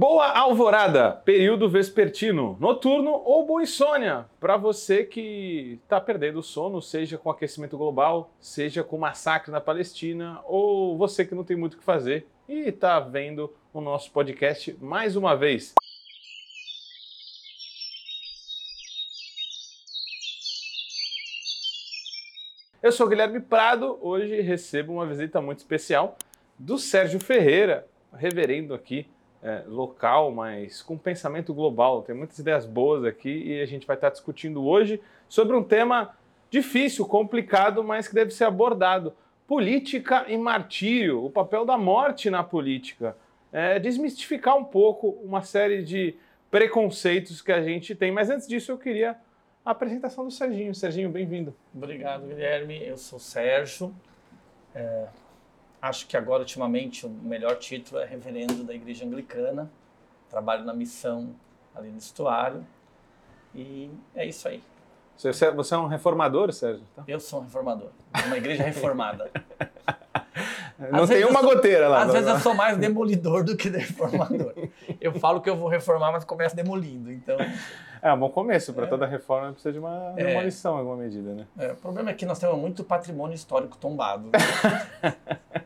Boa 0.00 0.28
alvorada, 0.28 1.12
período 1.12 1.68
vespertino, 1.68 2.56
noturno 2.58 3.10
ou 3.22 3.44
boa 3.44 3.62
insônia 3.62 4.24
para 4.40 4.56
você 4.56 5.04
que 5.04 5.78
está 5.84 6.00
perdendo 6.00 6.38
o 6.38 6.42
sono, 6.42 6.80
seja 6.80 7.18
com 7.18 7.28
aquecimento 7.28 7.76
global, 7.76 8.32
seja 8.40 8.82
com 8.82 8.96
massacre 8.96 9.52
na 9.52 9.60
Palestina, 9.60 10.40
ou 10.46 10.96
você 10.96 11.22
que 11.22 11.34
não 11.34 11.44
tem 11.44 11.54
muito 11.54 11.74
o 11.74 11.76
que 11.76 11.84
fazer 11.84 12.26
e 12.48 12.60
está 12.60 12.98
vendo 12.98 13.54
o 13.74 13.80
nosso 13.82 14.10
podcast 14.10 14.74
mais 14.80 15.16
uma 15.16 15.36
vez. 15.36 15.74
Eu 22.82 22.90
sou 22.90 23.06
Guilherme 23.06 23.40
Prado, 23.40 23.98
hoje 24.00 24.40
recebo 24.40 24.94
uma 24.94 25.04
visita 25.04 25.42
muito 25.42 25.58
especial 25.58 26.16
do 26.58 26.78
Sérgio 26.78 27.20
Ferreira, 27.20 27.86
reverendo 28.14 28.72
aqui 28.72 29.06
é, 29.42 29.62
local, 29.66 30.30
mas 30.30 30.82
com 30.82 30.96
pensamento 30.96 31.54
global. 31.54 32.02
Tem 32.02 32.14
muitas 32.14 32.38
ideias 32.38 32.66
boas 32.66 33.04
aqui 33.04 33.30
e 33.30 33.60
a 33.60 33.66
gente 33.66 33.86
vai 33.86 33.96
estar 33.96 34.10
discutindo 34.10 34.64
hoje 34.64 35.00
sobre 35.28 35.56
um 35.56 35.62
tema 35.62 36.14
difícil, 36.50 37.06
complicado, 37.06 37.82
mas 37.82 38.08
que 38.08 38.14
deve 38.14 38.30
ser 38.32 38.44
abordado: 38.44 39.12
política 39.46 40.24
e 40.28 40.36
martírio, 40.36 41.24
o 41.24 41.30
papel 41.30 41.64
da 41.64 41.78
morte 41.78 42.28
na 42.30 42.42
política. 42.42 43.16
É, 43.52 43.80
desmistificar 43.80 44.56
um 44.56 44.64
pouco 44.64 45.08
uma 45.24 45.42
série 45.42 45.82
de 45.82 46.14
preconceitos 46.50 47.42
que 47.42 47.50
a 47.50 47.62
gente 47.62 47.94
tem. 47.94 48.12
Mas 48.12 48.30
antes 48.30 48.46
disso, 48.46 48.70
eu 48.70 48.78
queria 48.78 49.16
a 49.64 49.72
apresentação 49.72 50.24
do 50.24 50.30
Serginho. 50.30 50.74
Serginho, 50.74 51.10
bem-vindo. 51.10 51.54
Obrigado, 51.74 52.26
Guilherme. 52.26 52.84
Eu 52.84 52.96
sou 52.96 53.18
o 53.18 53.20
Sérgio. 53.20 53.92
É, 54.74 55.06
Acho 55.80 56.06
que 56.06 56.16
agora, 56.16 56.40
ultimamente, 56.40 57.06
o 57.06 57.08
melhor 57.08 57.56
título 57.56 58.00
é 58.00 58.04
Reverendo 58.04 58.64
da 58.64 58.74
Igreja 58.74 59.04
Anglicana. 59.04 59.70
Trabalho 60.28 60.64
na 60.64 60.74
missão 60.74 61.34
ali 61.74 61.90
no 61.90 61.98
estuário. 61.98 62.66
E 63.54 63.90
é 64.14 64.26
isso 64.26 64.46
aí. 64.46 64.62
Você, 65.16 65.46
é, 65.46 65.50
você 65.50 65.74
é 65.74 65.78
um 65.78 65.86
reformador, 65.86 66.52
Sérgio? 66.52 66.84
Tá? 66.94 67.04
Eu 67.06 67.20
sou 67.20 67.40
um 67.40 67.42
reformador. 67.44 67.90
Uma 68.26 68.38
igreja 68.38 68.62
reformada. 68.62 69.30
Não 70.90 71.02
às 71.02 71.10
tem 71.10 71.24
uma 71.24 71.42
goteira 71.42 71.88
lá. 71.88 72.04
Às 72.04 72.12
vezes 72.12 72.28
eu 72.28 72.38
sou 72.38 72.54
mais 72.54 72.78
demolidor 72.78 73.44
do 73.44 73.54
que 73.54 73.68
reformador. 73.68 74.54
Eu 74.98 75.12
falo 75.12 75.42
que 75.42 75.50
eu 75.50 75.56
vou 75.56 75.68
reformar, 75.68 76.10
mas 76.10 76.24
começo 76.24 76.56
demolindo. 76.56 77.12
Então. 77.12 77.36
É 78.00 78.10
um 78.12 78.18
bom 78.18 78.30
começo. 78.30 78.72
Para 78.72 78.86
é. 78.86 78.88
toda 78.88 79.06
reforma 79.06 79.52
precisa 79.52 79.72
de 79.72 79.78
uma 79.78 80.14
é. 80.16 80.24
demolição 80.24 80.76
em 80.76 80.78
alguma 80.78 80.96
medida, 80.96 81.34
né? 81.34 81.46
É, 81.58 81.72
o 81.72 81.76
problema 81.76 82.10
é 82.10 82.14
que 82.14 82.24
nós 82.24 82.38
temos 82.38 82.58
muito 82.58 82.82
patrimônio 82.82 83.34
histórico 83.34 83.76
tombado. 83.76 84.30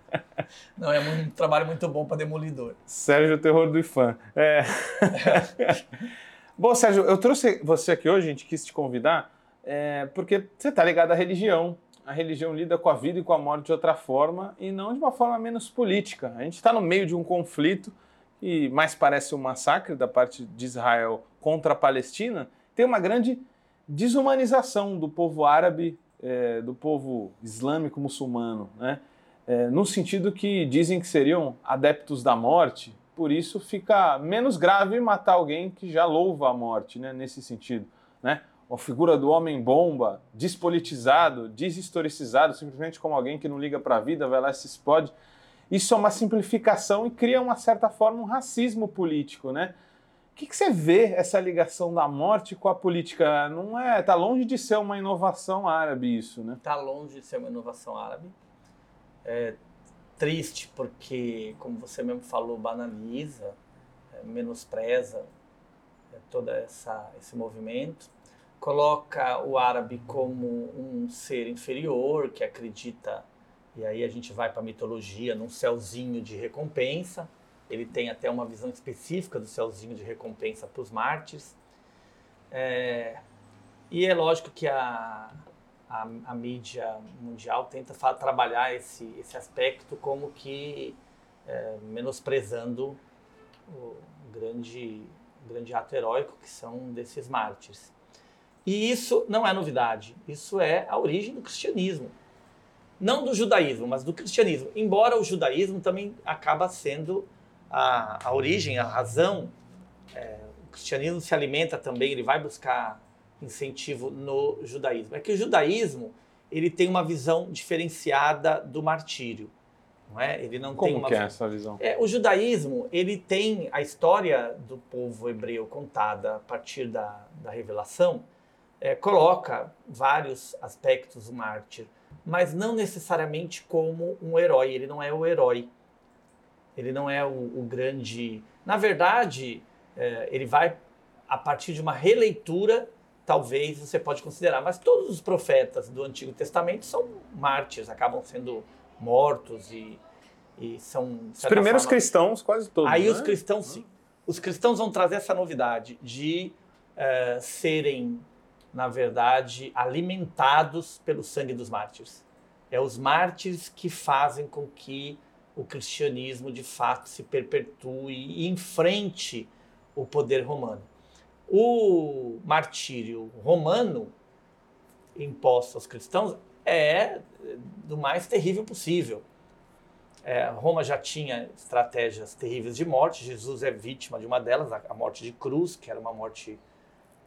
Não, 0.76 0.92
é 0.92 0.98
um 0.98 1.30
trabalho 1.30 1.66
muito 1.66 1.86
bom 1.88 2.04
para 2.04 2.16
demolidor. 2.16 2.74
Sérgio, 2.84 3.36
o 3.36 3.38
terror 3.38 3.70
do 3.70 3.78
IFAM. 3.78 4.16
É. 4.34 4.64
bom, 6.58 6.74
Sérgio, 6.74 7.04
eu 7.04 7.16
trouxe 7.16 7.60
você 7.62 7.92
aqui 7.92 8.08
hoje, 8.08 8.26
gente 8.26 8.44
quis 8.44 8.64
te 8.64 8.72
convidar, 8.72 9.32
é, 9.62 10.06
porque 10.14 10.48
você 10.58 10.68
está 10.68 10.82
ligado 10.82 11.12
à 11.12 11.14
religião. 11.14 11.78
A 12.06 12.12
religião 12.12 12.54
lida 12.54 12.76
com 12.76 12.90
a 12.90 12.94
vida 12.94 13.18
e 13.18 13.22
com 13.22 13.32
a 13.32 13.38
morte 13.38 13.66
de 13.66 13.72
outra 13.72 13.94
forma 13.94 14.54
e 14.58 14.70
não 14.70 14.92
de 14.92 14.98
uma 14.98 15.10
forma 15.10 15.38
menos 15.38 15.70
política. 15.70 16.34
A 16.36 16.42
gente 16.42 16.56
está 16.56 16.70
no 16.70 16.80
meio 16.80 17.06
de 17.06 17.14
um 17.14 17.24
conflito 17.24 17.90
que 18.40 18.68
mais 18.68 18.94
parece 18.94 19.34
um 19.34 19.38
massacre 19.38 19.94
da 19.94 20.06
parte 20.06 20.44
de 20.44 20.66
Israel 20.66 21.24
contra 21.40 21.72
a 21.72 21.76
Palestina. 21.76 22.46
Tem 22.74 22.84
uma 22.84 22.98
grande 22.98 23.38
desumanização 23.88 24.98
do 24.98 25.08
povo 25.08 25.46
árabe, 25.46 25.98
é, 26.22 26.60
do 26.60 26.74
povo 26.74 27.32
islâmico 27.42 27.98
muçulmano, 28.00 28.68
né? 28.76 29.00
É, 29.46 29.68
no 29.68 29.84
sentido 29.84 30.32
que 30.32 30.64
dizem 30.64 30.98
que 30.98 31.06
seriam 31.06 31.56
adeptos 31.62 32.22
da 32.22 32.34
morte, 32.34 32.94
por 33.14 33.30
isso 33.30 33.60
fica 33.60 34.18
menos 34.18 34.56
grave 34.56 34.98
matar 35.00 35.34
alguém 35.34 35.70
que 35.70 35.90
já 35.90 36.04
louva 36.04 36.50
a 36.50 36.54
morte, 36.54 36.98
né, 36.98 37.12
nesse 37.12 37.42
sentido. 37.42 37.86
Né? 38.22 38.40
A 38.70 38.78
figura 38.78 39.16
do 39.16 39.28
homem-bomba, 39.28 40.20
despolitizado, 40.32 41.48
deshistoricizado, 41.48 42.54
simplesmente 42.54 42.98
como 42.98 43.14
alguém 43.14 43.38
que 43.38 43.48
não 43.48 43.58
liga 43.58 43.78
para 43.78 43.96
a 43.96 44.00
vida, 44.00 44.26
vai 44.26 44.40
lá 44.40 44.50
e 44.50 44.54
se 44.54 44.66
explode. 44.66 45.12
Isso 45.70 45.94
é 45.94 45.96
uma 45.96 46.10
simplificação 46.10 47.06
e 47.06 47.10
cria, 47.10 47.40
uma 47.40 47.56
certa 47.56 47.88
forma, 47.88 48.20
um 48.20 48.24
racismo 48.24 48.88
político, 48.88 49.52
né? 49.52 49.74
O 50.32 50.36
que, 50.36 50.46
que, 50.46 50.56
você 50.56 50.68
vê 50.70 51.12
essa 51.12 51.38
ligação 51.38 51.94
da 51.94 52.08
morte 52.08 52.56
com 52.56 52.68
a 52.68 52.74
política? 52.74 53.48
Não 53.50 53.78
é, 53.78 54.02
tá 54.02 54.16
longe 54.16 54.44
de 54.44 54.58
ser 54.58 54.76
uma 54.78 54.98
inovação 54.98 55.68
árabe 55.68 56.18
isso, 56.18 56.42
né? 56.42 56.58
Tá 56.60 56.74
longe 56.74 57.20
de 57.20 57.24
ser 57.24 57.36
uma 57.36 57.48
inovação 57.48 57.96
árabe 57.96 58.28
é, 59.24 59.54
triste 60.18 60.70
porque, 60.74 61.54
como 61.58 61.78
você 61.78 62.02
mesmo 62.02 62.22
falou, 62.22 62.56
banaliza, 62.56 63.54
é, 64.12 64.22
menospreza 64.22 65.24
é, 66.12 66.18
todo 66.30 66.50
essa, 66.50 67.12
esse 67.18 67.36
movimento, 67.36 68.10
coloca 68.60 69.44
o 69.44 69.58
árabe 69.58 70.00
como 70.06 70.46
um 70.46 71.08
ser 71.10 71.48
inferior 71.48 72.30
que 72.30 72.42
acredita, 72.42 73.24
e 73.76 73.84
aí 73.84 74.02
a 74.02 74.08
gente 74.08 74.32
vai 74.32 74.50
para 74.50 74.60
a 74.60 74.64
mitologia, 74.64 75.34
num 75.34 75.50
céuzinho 75.50 76.22
de 76.22 76.36
recompensa. 76.36 77.28
Ele 77.68 77.84
tem 77.84 78.08
até 78.08 78.30
uma 78.30 78.46
visão 78.46 78.70
específica 78.70 79.40
do 79.40 79.46
céuzinho 79.46 79.94
de 79.94 80.02
recompensa 80.02 80.66
para 80.66 80.80
os 80.80 80.90
mártires. 80.90 81.56
É, 82.50 83.18
e 83.90 84.06
é 84.06 84.14
lógico 84.14 84.50
que 84.50 84.68
a, 84.68 85.30
a, 85.88 86.02
a 86.26 86.34
mídia 86.34 86.96
mundial 87.20 87.66
tenta 87.66 87.94
trabalhar 88.14 88.74
esse, 88.74 89.04
esse 89.18 89.36
aspecto 89.36 89.96
como 89.96 90.30
que 90.32 90.94
é, 91.46 91.76
menosprezando 91.82 92.96
o 93.68 93.96
grande, 94.32 95.02
grande 95.46 95.74
ato 95.74 95.94
heróico 95.94 96.36
que 96.40 96.48
são 96.48 96.92
desses 96.92 97.28
mártires. 97.28 97.92
E 98.66 98.90
isso 98.90 99.26
não 99.28 99.46
é 99.46 99.52
novidade, 99.52 100.16
isso 100.26 100.58
é 100.58 100.86
a 100.88 100.98
origem 100.98 101.34
do 101.34 101.42
cristianismo. 101.42 102.10
Não 102.98 103.24
do 103.24 103.34
judaísmo, 103.34 103.86
mas 103.86 104.02
do 104.02 104.12
cristianismo. 104.12 104.70
Embora 104.74 105.18
o 105.18 105.24
judaísmo 105.24 105.80
também 105.80 106.14
acaba 106.24 106.68
sendo 106.68 107.28
a, 107.70 108.26
a 108.26 108.32
origem, 108.32 108.78
a 108.78 108.84
razão. 108.84 109.50
É, 110.14 110.38
o 110.66 110.70
cristianismo 110.70 111.20
se 111.20 111.34
alimenta 111.34 111.76
também, 111.76 112.12
ele 112.12 112.22
vai 112.22 112.40
buscar 112.40 113.03
incentivo 113.44 114.10
no 114.10 114.58
judaísmo. 114.62 115.16
É 115.16 115.20
que 115.20 115.32
o 115.32 115.36
judaísmo 115.36 116.12
ele 116.50 116.70
tem 116.70 116.88
uma 116.88 117.02
visão 117.02 117.50
diferenciada 117.50 118.60
do 118.60 118.82
martírio. 118.82 119.50
Não 120.10 120.20
é? 120.20 120.42
Ele 120.42 120.58
não 120.58 120.74
Como 120.74 120.90
tem 120.90 120.98
uma 120.98 121.08
que 121.08 121.14
é 121.14 121.18
essa 121.18 121.48
visão? 121.48 121.76
É, 121.80 121.96
o 121.98 122.06
judaísmo 122.06 122.88
ele 122.92 123.16
tem 123.16 123.68
a 123.72 123.80
história 123.80 124.54
do 124.68 124.76
povo 124.76 125.28
hebreu 125.28 125.66
contada 125.66 126.36
a 126.36 126.38
partir 126.38 126.86
da, 126.86 127.26
da 127.42 127.50
revelação, 127.50 128.22
é, 128.80 128.94
coloca 128.94 129.72
vários 129.88 130.54
aspectos 130.60 131.26
do 131.26 131.32
mártir, 131.32 131.86
mas 132.24 132.54
não 132.54 132.74
necessariamente 132.74 133.64
como 133.64 134.16
um 134.22 134.38
herói. 134.38 134.72
Ele 134.72 134.86
não 134.86 135.02
é 135.02 135.12
o 135.12 135.26
herói. 135.26 135.68
Ele 136.76 136.92
não 136.92 137.08
é 137.08 137.24
o, 137.24 137.28
o 137.28 137.66
grande. 137.68 138.42
Na 138.64 138.76
verdade, 138.76 139.62
é, 139.96 140.28
ele 140.30 140.46
vai 140.46 140.76
a 141.28 141.38
partir 141.38 141.72
de 141.72 141.80
uma 141.80 141.92
releitura 141.92 142.88
talvez 143.24 143.78
você 143.78 143.98
pode 143.98 144.22
considerar. 144.22 144.60
Mas 144.62 144.78
todos 144.78 145.10
os 145.10 145.20
profetas 145.20 145.88
do 145.88 146.02
Antigo 146.02 146.32
Testamento 146.32 146.84
são 146.84 147.08
mártires, 147.34 147.88
acabam 147.88 148.22
sendo 148.22 148.64
mortos 148.98 149.72
e, 149.72 149.98
e 150.58 150.78
são. 150.80 151.30
Os 151.32 151.44
primeiros 151.44 151.82
forma, 151.82 151.96
cristãos, 151.96 152.42
quase 152.42 152.70
todos. 152.70 152.90
Aí 152.90 153.04
né? 153.04 153.10
os 153.10 153.20
cristãos, 153.20 153.66
sim. 153.66 153.84
Os 154.26 154.38
cristãos 154.38 154.78
vão 154.78 154.90
trazer 154.90 155.16
essa 155.16 155.34
novidade 155.34 155.98
de 156.02 156.50
uh, 156.96 157.40
serem, 157.40 158.20
na 158.72 158.88
verdade, 158.88 159.70
alimentados 159.74 161.00
pelo 161.04 161.22
sangue 161.22 161.52
dos 161.52 161.68
mártires. 161.68 162.24
É 162.70 162.80
os 162.80 162.96
mártires 162.96 163.68
que 163.68 163.90
fazem 163.90 164.46
com 164.46 164.66
que 164.66 165.18
o 165.54 165.62
cristianismo 165.62 166.50
de 166.50 166.64
fato 166.64 167.08
se 167.08 167.22
perpetue 167.22 168.14
e 168.14 168.48
enfrente 168.48 169.48
o 169.94 170.04
poder 170.04 170.40
romano. 170.40 170.82
O 171.48 172.40
martírio 172.44 173.30
romano 173.42 174.12
imposto 175.16 175.76
aos 175.76 175.86
cristãos 175.86 176.36
é 176.64 177.20
do 177.84 177.96
mais 177.96 178.26
terrível 178.26 178.64
possível. 178.64 179.22
É, 180.24 180.48
Roma 180.48 180.82
já 180.82 180.96
tinha 180.96 181.50
estratégias 181.54 182.34
terríveis 182.34 182.74
de 182.76 182.84
morte, 182.84 183.24
Jesus 183.24 183.62
é 183.62 183.70
vítima 183.70 184.18
de 184.18 184.24
uma 184.24 184.40
delas, 184.40 184.72
a, 184.72 184.94
morte 184.94 185.22
de 185.22 185.32
cruz, 185.32 185.76
que 185.76 185.90
era 185.90 186.00
uma 186.00 186.14
morte 186.14 186.58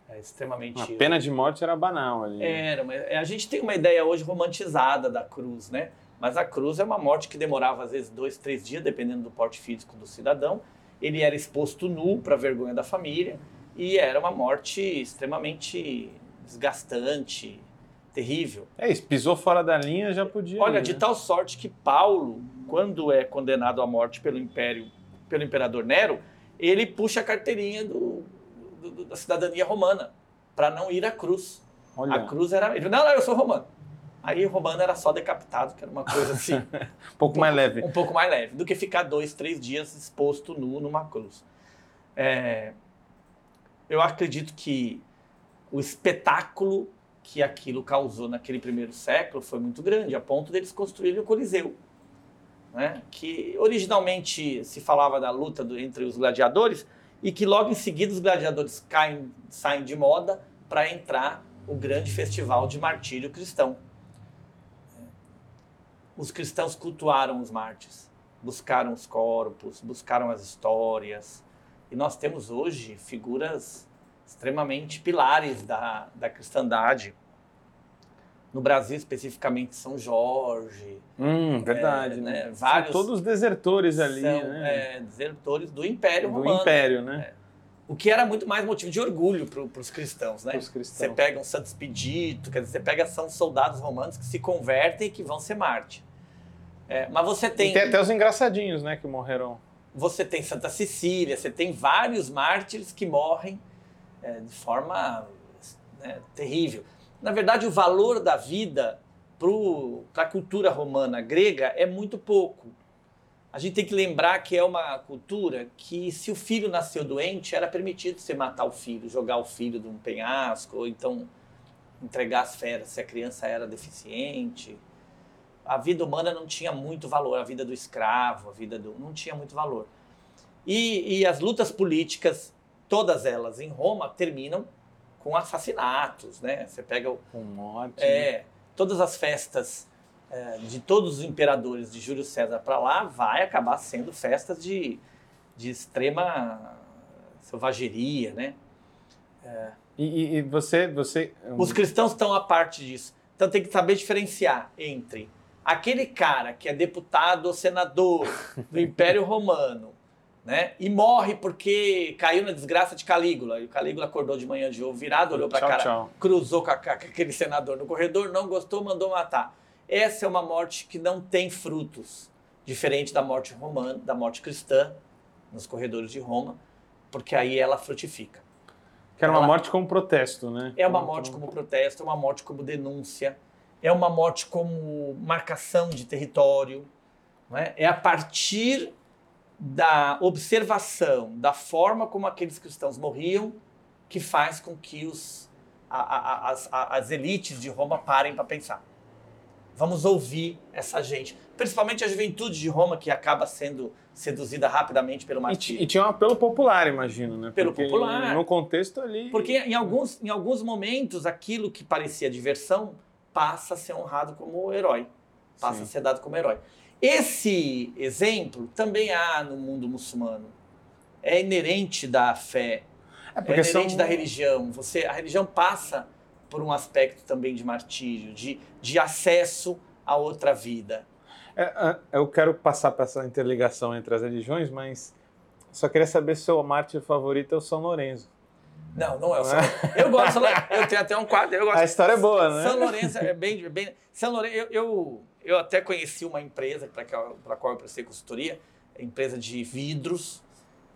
é, 0.09 0.17
extremamente. 0.17 0.81
A 0.81 0.97
pena 0.97 1.19
de 1.19 1.29
morte 1.29 1.63
era 1.63 1.75
banal 1.75 2.23
ali. 2.23 2.37
Né? 2.37 2.71
Era, 2.71 2.83
mas 2.83 3.03
a 3.03 3.23
gente 3.23 3.47
tem 3.47 3.61
uma 3.61 3.75
ideia 3.75 4.03
hoje 4.03 4.23
romantizada 4.23 5.11
da 5.11 5.23
cruz, 5.23 5.69
né? 5.69 5.91
Mas 6.19 6.35
a 6.35 6.43
cruz 6.43 6.79
é 6.79 6.83
uma 6.83 6.97
morte 6.97 7.27
que 7.27 7.37
demorava 7.37 7.83
às 7.83 7.91
vezes 7.91 8.09
dois, 8.09 8.35
três 8.35 8.65
dias, 8.67 8.83
dependendo 8.83 9.21
do 9.21 9.29
porte 9.29 9.59
físico 9.59 9.95
do 9.95 10.07
cidadão. 10.07 10.61
Ele 10.99 11.21
era 11.21 11.35
exposto 11.35 11.87
nu 11.87 12.17
para 12.17 12.35
vergonha 12.35 12.73
da 12.73 12.83
família 12.83 13.39
e 13.77 13.97
era 13.97 14.19
uma 14.19 14.31
morte 14.31 14.81
extremamente 14.81 16.11
desgastante, 16.43 17.61
terrível. 18.11 18.67
É 18.75 18.89
isso, 18.91 19.03
pisou 19.03 19.35
fora 19.35 19.63
da 19.63 19.77
linha 19.77 20.11
já 20.11 20.25
podia. 20.25 20.59
Olha, 20.61 20.79
ir, 20.79 20.81
de 20.81 20.93
né? 20.93 20.99
tal 20.99 21.13
sorte 21.13 21.57
que 21.57 21.69
Paulo, 21.69 22.41
quando 22.67 23.11
é 23.11 23.23
condenado 23.23 23.79
à 23.81 23.85
morte 23.85 24.19
pelo 24.19 24.39
império, 24.39 24.91
pelo 25.29 25.43
imperador 25.43 25.85
Nero, 25.85 26.19
ele 26.57 26.87
puxa 26.87 27.19
a 27.19 27.23
carteirinha 27.23 27.85
do, 27.85 28.23
do, 28.81 29.05
da 29.05 29.15
cidadania 29.15 29.63
romana 29.63 30.11
para 30.55 30.71
não 30.71 30.89
ir 30.89 31.05
à 31.05 31.11
cruz. 31.11 31.61
Olha. 31.95 32.15
A 32.15 32.25
cruz 32.25 32.53
era. 32.53 32.75
Ele 32.75 32.89
não, 32.89 33.05
não, 33.05 33.11
eu 33.11 33.21
sou 33.21 33.35
romano. 33.35 33.67
Aí 34.23 34.43
romano 34.45 34.81
era 34.81 34.95
só 34.95 35.13
decapitado, 35.13 35.75
que 35.75 35.83
era 35.83 35.91
uma 35.91 36.03
coisa 36.03 36.33
assim. 36.33 36.55
um, 37.13 37.17
pouco 37.17 37.37
um 37.37 37.41
mais 37.41 37.55
leve. 37.55 37.83
Um 37.83 37.91
pouco 37.91 38.13
mais 38.13 38.29
leve, 38.29 38.55
do 38.55 38.65
que 38.65 38.73
ficar 38.73 39.03
dois, 39.03 39.33
três 39.33 39.59
dias 39.59 39.95
exposto 39.95 40.59
nu 40.59 40.79
numa 40.79 41.05
cruz. 41.05 41.45
É, 42.15 42.73
eu 43.89 44.01
acredito 44.01 44.53
que 44.53 45.01
o 45.71 45.79
espetáculo 45.79 46.89
que 47.23 47.43
aquilo 47.43 47.83
causou 47.83 48.29
naquele 48.29 48.59
primeiro 48.59 48.93
século 48.93 49.41
foi 49.41 49.59
muito 49.59 49.81
grande, 49.81 50.15
a 50.15 50.21
ponto 50.21 50.51
deles 50.51 50.71
construírem 50.71 51.19
o 51.19 51.23
Coliseu. 51.23 51.75
Né? 52.73 53.01
Que 53.11 53.55
originalmente 53.59 54.63
se 54.63 54.79
falava 54.79 55.19
da 55.19 55.29
luta 55.29 55.63
do, 55.63 55.77
entre 55.77 56.05
os 56.05 56.15
gladiadores 56.15 56.85
e 57.21 57.31
que 57.31 57.45
logo 57.45 57.69
em 57.69 57.75
seguida 57.75 58.13
os 58.13 58.19
gladiadores 58.19 58.85
caem, 58.87 59.31
saem 59.49 59.83
de 59.83 59.95
moda 59.95 60.41
para 60.69 60.89
entrar 60.89 61.43
o 61.67 61.75
grande 61.75 62.11
festival 62.11 62.67
de 62.67 62.79
martírio 62.79 63.29
cristão. 63.29 63.77
Os 66.15 66.31
cristãos 66.31 66.75
cultuaram 66.75 67.41
os 67.41 67.51
mártires, 67.51 68.09
buscaram 68.41 68.93
os 68.93 69.05
corpos, 69.05 69.81
buscaram 69.81 70.31
as 70.31 70.41
histórias. 70.41 71.43
E 71.91 71.95
nós 71.95 72.17
temos 72.17 72.49
hoje 72.49 72.95
figuras 72.97 73.87
extremamente 74.25 74.99
pilares 74.99 75.63
da, 75.63 76.09
da 76.15 76.29
cristandade. 76.29 77.15
No 78.53 78.61
Brasil, 78.61 78.97
especificamente, 78.97 79.75
São 79.75 79.97
Jorge. 79.97 80.99
Hum, 81.19 81.63
verdade. 81.63 82.19
É, 82.19 82.21
né? 82.21 82.51
Vários, 82.53 82.91
são 82.91 83.01
todos 83.03 83.21
desertores 83.21 83.99
ali, 83.99 84.21
são, 84.21 84.43
né? 84.43 84.95
É, 84.95 84.99
desertores 84.99 85.71
do 85.71 85.85
Império 85.85 86.29
do 86.29 86.35
Romano. 86.35 86.55
Do 86.57 86.61
Império, 86.61 87.01
né? 87.01 87.29
É. 87.29 87.37
O 87.87 87.95
que 87.95 88.11
era 88.11 88.25
muito 88.25 88.45
mais 88.45 88.65
motivo 88.65 88.91
de 88.91 88.99
orgulho 88.99 89.45
para 89.45 89.79
os 89.79 89.89
cristãos, 89.89 90.43
né? 90.43 90.51
cristãos. 90.51 90.87
Você 90.87 91.09
pega 91.09 91.39
um 91.39 91.43
Santo 91.43 91.67
Expedito, 91.67 92.51
quer 92.51 92.61
dizer, 92.61 92.79
você 92.79 92.79
pega 92.81 93.05
são 93.05 93.29
soldados 93.29 93.79
romanos 93.79 94.17
que 94.17 94.25
se 94.25 94.39
convertem 94.39 95.07
e 95.07 95.11
que 95.11 95.23
vão 95.23 95.39
ser 95.39 95.55
mártires. 95.55 96.05
É, 96.89 97.07
mas 97.09 97.25
você 97.25 97.49
tem. 97.49 97.71
E 97.71 97.73
tem 97.73 97.83
até 97.83 97.99
os 97.99 98.09
engraçadinhos, 98.09 98.83
né, 98.83 98.97
que 98.97 99.07
morreram. 99.07 99.57
Você 99.97 100.23
tem 100.23 100.43
Santa 100.43 100.69
Cecília, 100.69 101.35
você 101.35 101.49
tem 101.49 101.71
vários 101.71 102.29
mártires 102.29 102.91
que 102.91 103.03
morrem 103.03 103.59
é, 104.21 104.41
de 104.41 104.53
forma 104.53 105.27
né, 105.99 106.21
terrível. 106.35 106.83
Na 107.19 107.31
verdade, 107.31 107.65
o 107.65 107.71
valor 107.71 108.19
da 108.19 108.37
vida 108.37 108.99
para 110.13 110.23
a 110.23 110.25
cultura 110.27 110.69
romana 110.69 111.19
grega 111.19 111.73
é 111.75 111.87
muito 111.87 112.15
pouco. 112.15 112.67
A 113.51 113.57
gente 113.57 113.73
tem 113.73 113.85
que 113.85 113.95
lembrar 113.95 114.37
que 114.43 114.55
é 114.55 114.63
uma 114.63 114.99
cultura 114.99 115.67
que, 115.75 116.11
se 116.11 116.29
o 116.29 116.35
filho 116.35 116.69
nasceu 116.69 117.03
doente, 117.03 117.55
era 117.55 117.67
permitido 117.67 118.19
você 118.19 118.35
matar 118.35 118.65
o 118.65 118.71
filho, 118.71 119.09
jogar 119.09 119.37
o 119.37 119.45
filho 119.45 119.79
de 119.79 119.87
um 119.87 119.97
penhasco, 119.97 120.77
ou 120.77 120.87
então 120.87 121.27
entregar 122.03 122.41
as 122.41 122.55
feras 122.55 122.89
se 122.89 123.01
a 123.01 123.03
criança 123.03 123.47
era 123.47 123.65
deficiente. 123.65 124.77
A 125.67 125.77
vida 125.77 126.03
humana 126.03 126.33
não 126.33 126.45
tinha 126.45 126.71
muito 126.71 127.07
valor, 127.07 127.35
a 127.35 127.43
vida 127.43 127.65
do 127.65 127.73
escravo, 127.73 128.49
a 128.49 128.53
vida 128.53 128.79
do. 128.79 128.95
não 128.97 129.13
tinha 129.13 129.35
muito 129.35 129.53
valor. 129.53 129.87
E, 130.65 131.19
e 131.19 131.25
as 131.25 131.39
lutas 131.39 131.71
políticas, 131.71 132.53
todas 132.89 133.25
elas 133.25 133.59
em 133.59 133.69
Roma, 133.69 134.09
terminam 134.09 134.65
com 135.19 135.35
assassinatos, 135.35 136.41
né? 136.41 136.65
Você 136.67 136.81
pega 136.81 137.09
o. 137.09 137.19
Com 137.31 137.43
morte. 137.43 138.01
É, 138.01 138.39
né? 138.39 138.45
todas 138.75 139.01
as 139.01 139.17
festas 139.17 139.87
é, 140.29 140.57
de 140.59 140.79
todos 140.79 141.19
os 141.19 141.23
imperadores 141.23 141.91
de 141.91 141.99
Júlio 141.99 142.23
César 142.23 142.59
para 142.59 142.77
lá 142.77 143.03
vai 143.03 143.43
acabar 143.43 143.77
sendo 143.77 144.13
festas 144.13 144.61
de, 144.61 144.99
de 145.55 145.69
extrema 145.69 146.77
selvageria, 147.41 148.33
né? 148.33 148.53
É. 149.43 149.71
E, 149.97 150.37
e, 150.37 150.41
você, 150.43 150.87
você... 150.87 151.33
Os 151.57 151.73
cristãos 151.73 152.11
estão 152.11 152.33
à 152.33 152.41
parte 152.41 152.85
disso. 152.85 153.15
Então 153.35 153.49
tem 153.49 153.63
que 153.63 153.71
saber 153.71 153.95
diferenciar 153.95 154.71
entre 154.77 155.29
aquele 155.67 156.05
cara 156.05 156.53
que 156.53 156.69
é 156.69 156.73
deputado 156.73 157.47
ou 157.47 157.53
senador 157.53 158.25
do 158.71 158.79
Império 158.79 159.25
Romano, 159.25 159.93
né? 160.45 160.71
E 160.79 160.89
morre 160.89 161.35
porque 161.35 162.15
caiu 162.17 162.45
na 162.45 162.53
desgraça 162.53 162.95
de 162.95 163.03
Calígula. 163.03 163.59
E 163.59 163.65
o 163.65 163.67
Calígula 163.67 164.05
acordou 164.05 164.37
de 164.37 164.45
manhã 164.45 164.71
de 164.71 164.81
ovo 164.81 164.97
virado, 164.97 165.35
olhou 165.35 165.49
para 165.49 165.59
cara, 165.59 165.83
tchau. 165.83 166.09
cruzou 166.17 166.63
com, 166.63 166.71
a, 166.71 166.77
com 166.77 166.89
aquele 166.89 167.33
senador 167.33 167.75
no 167.75 167.85
corredor, 167.85 168.31
não 168.31 168.47
gostou, 168.47 168.81
mandou 168.81 169.09
matar. 169.09 169.53
Essa 169.89 170.25
é 170.25 170.29
uma 170.29 170.41
morte 170.41 170.85
que 170.85 170.97
não 170.97 171.19
tem 171.19 171.49
frutos, 171.49 172.31
diferente 172.63 173.13
da 173.13 173.21
morte 173.21 173.53
romana, 173.53 173.95
da 173.95 174.15
morte 174.15 174.41
cristã 174.41 174.93
nos 175.51 175.67
corredores 175.67 176.11
de 176.11 176.19
Roma, 176.19 176.55
porque 177.11 177.35
aí 177.35 177.59
ela 177.59 177.77
frutifica. 177.77 178.41
Que 179.17 179.25
era 179.25 179.33
uma 179.33 179.39
ela, 179.39 179.47
morte 179.47 179.69
como 179.69 179.85
protesto, 179.85 180.49
né? 180.49 180.73
É 180.77 180.87
uma 180.87 181.01
morte 181.01 181.29
como 181.29 181.47
protesto, 181.49 182.03
é 182.03 182.05
uma 182.05 182.15
morte 182.15 182.43
como 182.43 182.63
denúncia, 182.63 183.37
é 183.81 183.91
uma 183.91 184.09
morte 184.09 184.45
como 184.45 185.15
marcação 185.21 185.89
de 185.89 186.05
território. 186.05 186.85
É? 187.53 187.83
é 187.83 187.85
a 187.85 187.93
partir 187.93 188.93
da 189.59 190.17
observação 190.21 191.31
da 191.37 191.53
forma 191.53 192.05
como 192.05 192.27
aqueles 192.27 192.59
cristãos 192.59 192.97
morriam 192.97 193.53
que 194.09 194.19
faz 194.19 194.59
com 194.59 194.75
que 194.75 195.05
os, 195.05 195.49
a, 195.89 195.99
a, 195.99 196.51
as, 196.51 196.69
as 196.71 197.11
elites 197.11 197.59
de 197.59 197.69
Roma 197.69 197.97
parem 197.97 198.35
para 198.35 198.43
pensar. 198.43 198.83
Vamos 199.75 200.05
ouvir 200.05 200.57
essa 200.73 201.03
gente. 201.03 201.37
Principalmente 201.55 202.03
a 202.03 202.07
juventude 202.07 202.59
de 202.59 202.67
Roma, 202.67 202.97
que 202.97 203.11
acaba 203.11 203.45
sendo 203.45 203.93
seduzida 204.11 204.67
rapidamente 204.67 205.23
pelo 205.25 205.39
martírio. 205.39 205.79
E, 205.79 205.83
e 205.83 205.87
tinha 205.87 206.03
um 206.03 206.07
apelo 206.07 206.35
popular, 206.35 206.87
imagino, 206.87 207.37
né? 207.37 207.51
Pelo 207.51 207.71
Porque 207.71 207.87
popular. 207.87 208.33
No 208.33 208.43
contexto 208.43 208.99
ali. 208.99 209.29
Porque 209.29 209.59
em 209.59 209.75
alguns, 209.75 210.21
em 210.23 210.29
alguns 210.29 210.63
momentos, 210.63 211.27
aquilo 211.27 211.69
que 211.69 211.83
parecia 211.83 212.27
diversão 212.27 212.95
passa 213.37 213.75
a 213.75 213.77
ser 213.77 213.93
honrado 213.93 214.33
como 214.33 214.73
herói. 214.73 215.05
Passa 215.61 215.77
Sim. 215.77 215.83
a 215.83 215.85
ser 215.85 216.01
dado 216.01 216.21
como 216.21 216.35
herói. 216.35 216.57
Esse 216.99 217.93
exemplo 217.95 218.67
também 218.73 219.13
há 219.13 219.43
no 219.43 219.55
mundo 219.55 219.87
muçulmano. 219.87 220.47
É 221.21 221.39
inerente 221.39 222.07
da 222.07 222.33
fé. 222.33 222.81
É, 223.35 223.39
é 223.39 223.43
inerente 223.43 223.89
são... 223.89 223.97
da 223.97 224.05
religião. 224.05 224.71
Você, 224.71 225.05
a 225.05 225.11
religião 225.11 225.45
passa 225.45 226.07
por 226.49 226.63
um 226.63 226.71
aspecto 226.71 227.23
também 227.25 227.53
de 227.53 227.63
martírio, 227.63 228.33
de, 228.33 228.59
de 228.81 228.97
acesso 228.97 229.79
a 230.03 230.15
outra 230.15 230.55
vida. 230.55 231.05
É, 231.55 231.61
é 231.63 231.99
eu 232.13 232.27
quero 232.27 232.55
passar 232.55 232.89
para 232.89 233.05
essa 233.05 233.23
interligação 233.23 233.95
entre 233.95 234.15
as 234.15 234.23
religiões, 234.23 234.71
mas 234.71 235.13
só 235.71 235.87
queria 235.87 236.07
saber 236.07 236.35
se 236.35 236.41
o 236.41 236.45
seu 236.45 236.63
mártir 236.63 237.01
favorito 237.01 237.53
é 237.53 237.57
o 237.59 237.61
São 237.61 237.81
Lourenço. 237.81 238.31
Não, 238.97 239.19
não 239.19 239.35
é 239.35 239.39
o 239.39 239.43
São 239.43 239.59
Lourenço. 239.59 239.89
Eu 239.95 240.09
gosto 240.09 240.25
de 240.25 240.33
São 240.33 240.41
Lourenço. 240.41 240.67
Eu 240.71 240.87
tenho 240.87 241.01
até 241.01 241.17
um 241.17 241.25
quadro. 241.25 241.55
Eu 241.55 241.65
gosto. 241.65 241.77
A 241.77 241.83
história 241.83 242.13
é 242.13 242.17
boa, 242.17 242.49
né? 242.49 242.63
São 242.67 242.79
Lourenço 242.79 243.17
é 243.19 243.33
bem. 243.33 243.69
bem 243.69 243.95
São 244.11 244.31
Lourenço, 244.31 244.55
eu, 244.55 244.67
eu, 244.71 245.23
eu 245.45 245.59
até 245.59 245.79
conheci 245.79 246.25
uma 246.25 246.41
empresa 246.41 246.87
para 246.87 247.03
a 247.03 247.55
qual 247.55 247.73
eu 247.73 247.77
prestei 247.77 248.03
consultoria, 248.03 248.59
empresa 248.99 249.37
de 249.37 249.63
vidros, 249.63 250.41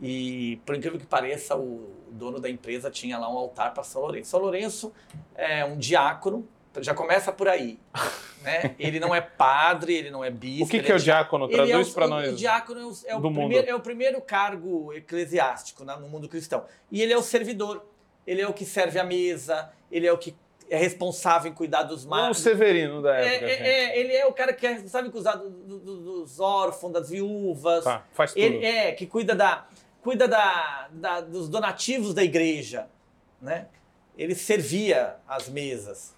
e, 0.01 0.59
por 0.65 0.75
incrível 0.75 0.99
que 0.99 1.05
pareça, 1.05 1.55
o 1.55 1.93
dono 2.09 2.39
da 2.39 2.49
empresa 2.49 2.89
tinha 2.89 3.19
lá 3.19 3.31
um 3.31 3.37
altar 3.37 3.71
para 3.71 3.83
São 3.83 4.01
Lourenço. 4.01 4.31
São 4.31 4.39
Lourenço 4.39 4.91
é 5.35 5.63
um 5.63 5.77
diácono, 5.77 6.47
já 6.79 6.95
começa 6.95 7.31
por 7.31 7.47
aí. 7.47 7.79
Né? 8.41 8.75
Ele 8.79 8.99
não 8.99 9.13
é 9.13 9.21
padre, 9.21 9.93
ele 9.93 10.09
não 10.09 10.23
é 10.23 10.31
bispo. 10.31 10.65
O 10.65 10.67
que, 10.67 10.81
que 10.81 10.91
é, 10.91 10.95
é 10.95 10.97
o 10.97 10.99
diácono? 10.99 11.47
Traduz 11.47 11.89
é 11.89 11.93
para 11.93 12.07
nós. 12.07 12.33
O 12.33 12.35
diácono 12.35 12.79
é 12.79 12.83
o, 12.83 12.95
é 13.05 13.15
o 13.15 13.21
primeiro, 13.21 13.69
é 13.69 13.75
o 13.75 13.79
primeiro 13.79 14.21
cargo 14.21 14.91
eclesiástico 14.91 15.85
no 15.85 16.09
mundo 16.09 16.27
cristão. 16.27 16.65
E 16.89 17.03
ele 17.03 17.13
é 17.13 17.17
o 17.17 17.21
servidor. 17.21 17.85
Ele 18.25 18.41
é 18.41 18.47
o 18.47 18.53
que 18.53 18.65
serve 18.65 18.99
a 18.99 19.03
mesa, 19.03 19.71
ele 19.91 20.07
é 20.07 20.13
o 20.13 20.17
que 20.17 20.35
é 20.69 20.77
responsável 20.77 21.51
em 21.51 21.53
cuidar 21.53 21.83
dos 21.83 22.05
mais. 22.05 22.37
O 22.37 22.39
Severino 22.39 23.01
da 23.01 23.15
época. 23.15 23.45
É, 23.45 23.67
é, 23.67 23.99
ele 23.99 24.13
é 24.13 24.25
o 24.25 24.31
cara 24.31 24.53
que 24.53 24.65
é 24.65 24.71
responsável 24.71 25.09
em 25.09 25.11
cuidar 25.11 25.35
do, 25.35 25.49
do, 25.49 25.79
dos 25.79 26.39
órfãos, 26.39 26.93
das 26.93 27.09
viúvas. 27.09 27.83
Tá, 27.83 28.05
faz 28.13 28.33
tudo. 28.33 28.41
Ele 28.41 28.65
é, 28.65 28.93
que 28.93 29.05
cuida 29.05 29.35
da 29.35 29.67
cuida 30.01 30.27
da, 30.27 30.87
da, 30.91 31.21
dos 31.21 31.47
donativos 31.47 32.13
da 32.13 32.23
igreja, 32.23 32.87
né? 33.41 33.67
Ele 34.17 34.33
servia 34.33 35.17
as 35.27 35.47
mesas 35.47 36.15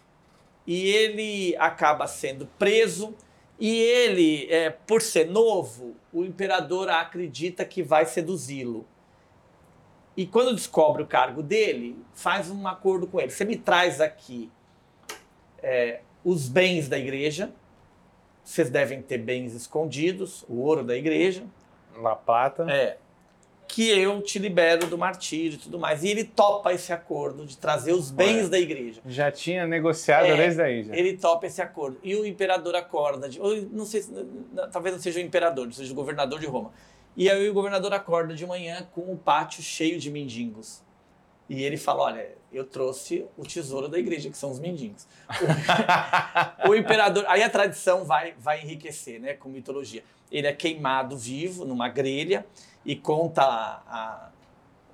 e 0.65 0.87
ele 0.87 1.55
acaba 1.57 2.07
sendo 2.07 2.45
preso 2.57 3.15
e 3.59 3.81
ele, 3.81 4.47
é, 4.49 4.69
por 4.69 5.01
ser 5.01 5.29
novo, 5.29 5.95
o 6.11 6.23
imperador 6.23 6.89
acredita 6.89 7.63
que 7.63 7.83
vai 7.83 8.05
seduzi-lo. 8.05 8.85
E 10.15 10.25
quando 10.25 10.53
descobre 10.53 11.01
o 11.01 11.07
cargo 11.07 11.41
dele, 11.41 11.97
faz 12.13 12.49
um 12.49 12.67
acordo 12.67 13.07
com 13.07 13.19
ele. 13.19 13.31
Você 13.31 13.45
me 13.45 13.57
traz 13.57 13.99
aqui 13.99 14.51
é, 15.61 16.01
os 16.23 16.47
bens 16.47 16.87
da 16.87 16.97
igreja. 16.97 17.51
Vocês 18.43 18.69
devem 18.69 19.01
ter 19.01 19.17
bens 19.17 19.53
escondidos, 19.53 20.43
o 20.47 20.59
ouro 20.59 20.83
da 20.83 20.95
igreja. 20.95 21.43
La 21.97 22.15
Plata. 22.15 22.65
É 22.69 22.97
que 23.73 23.89
eu 23.89 24.21
te 24.21 24.37
libero 24.37 24.85
do 24.85 24.99
martírio 24.99 25.55
e 25.55 25.57
tudo 25.57 25.79
mais. 25.79 26.03
E 26.03 26.07
ele 26.07 26.23
topa 26.23 26.71
esse 26.71 26.93
acordo 26.93 27.43
de 27.43 27.57
trazer 27.57 27.91
os 27.91 28.11
bens 28.11 28.47
da 28.47 28.59
igreja. 28.59 29.01
Já 29.03 29.31
tinha 29.31 29.65
negociado 29.65 30.27
é, 30.27 30.37
desde 30.37 30.61
aí. 30.61 30.83
Já. 30.83 30.95
Ele 30.95 31.17
topa 31.17 31.47
esse 31.47 31.59
acordo. 31.59 31.97
E 32.03 32.15
o 32.15 32.23
imperador 32.23 32.75
acorda, 32.75 33.27
de, 33.27 33.41
ou 33.41 33.55
não 33.71 33.83
sei, 33.83 34.05
talvez 34.71 34.93
não 34.93 35.01
seja 35.01 35.19
o 35.19 35.23
imperador, 35.23 35.73
seja 35.73 35.91
o 35.91 35.95
governador 35.95 36.39
de 36.39 36.45
Roma. 36.45 36.71
E 37.15 37.29
aí 37.29 37.47
o 37.47 37.53
governador 37.53 37.93
acorda 37.93 38.33
de 38.33 38.45
manhã 38.45 38.87
com 38.91 39.11
o 39.13 39.17
pátio 39.17 39.61
cheio 39.61 39.99
de 39.99 40.09
mendigos. 40.09 40.81
E 41.47 41.63
ele 41.63 41.77
fala: 41.77 42.03
Olha, 42.03 42.27
eu 42.51 42.63
trouxe 42.63 43.25
o 43.37 43.43
tesouro 43.43 43.87
da 43.87 43.99
igreja, 43.99 44.29
que 44.29 44.37
são 44.37 44.51
os 44.51 44.59
mendigos. 44.59 45.07
O, 46.65 46.69
o 46.69 46.75
imperador. 46.75 47.25
Aí 47.27 47.43
a 47.43 47.49
tradição 47.49 48.03
vai, 48.03 48.33
vai 48.39 48.61
enriquecer, 48.61 49.19
né? 49.19 49.33
Com 49.33 49.49
mitologia. 49.49 50.03
Ele 50.31 50.47
é 50.47 50.53
queimado 50.53 51.17
vivo 51.17 51.65
numa 51.65 51.87
grelha 51.89 52.45
e 52.83 52.95
conta 52.95 53.43
a, 53.43 53.81
a, 53.87 54.29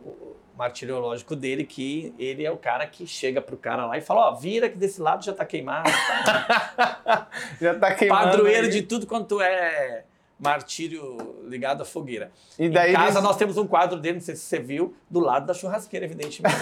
o 0.03 0.35
martiriológico 0.57 1.35
dele 1.35 1.63
que 1.63 2.13
ele 2.19 2.45
é 2.45 2.51
o 2.51 2.57
cara 2.57 2.85
que 2.85 3.07
chega 3.07 3.41
pro 3.41 3.55
cara 3.55 3.85
lá 3.85 3.97
e 3.97 4.01
fala: 4.01 4.31
Ó, 4.31 4.35
vira 4.35 4.67
que 4.67 4.77
desse 4.77 4.99
lado 4.99 5.23
já 5.23 5.31
tá 5.31 5.45
queimado. 5.45 5.89
já 7.61 7.77
tá 7.79 7.95
queimado. 7.95 8.31
Padroeiro 8.31 8.65
aí. 8.65 8.71
de 8.71 8.81
tudo 8.81 9.07
quanto 9.07 9.39
é 9.39 10.03
martírio 10.39 11.17
ligado 11.43 11.81
à 11.81 11.85
fogueira. 11.85 12.31
E 12.57 12.69
daí 12.69 12.91
em 12.91 12.95
casa 12.95 13.19
eles... 13.19 13.23
nós 13.23 13.35
temos 13.35 13.57
um 13.57 13.67
quadro 13.67 13.99
dele, 13.99 14.15
não 14.15 14.21
sei 14.21 14.35
se 14.35 14.43
você 14.43 14.59
viu, 14.59 14.95
do 15.09 15.19
lado 15.19 15.45
da 15.45 15.53
churrasqueira, 15.53 16.05
evidentemente. 16.05 16.55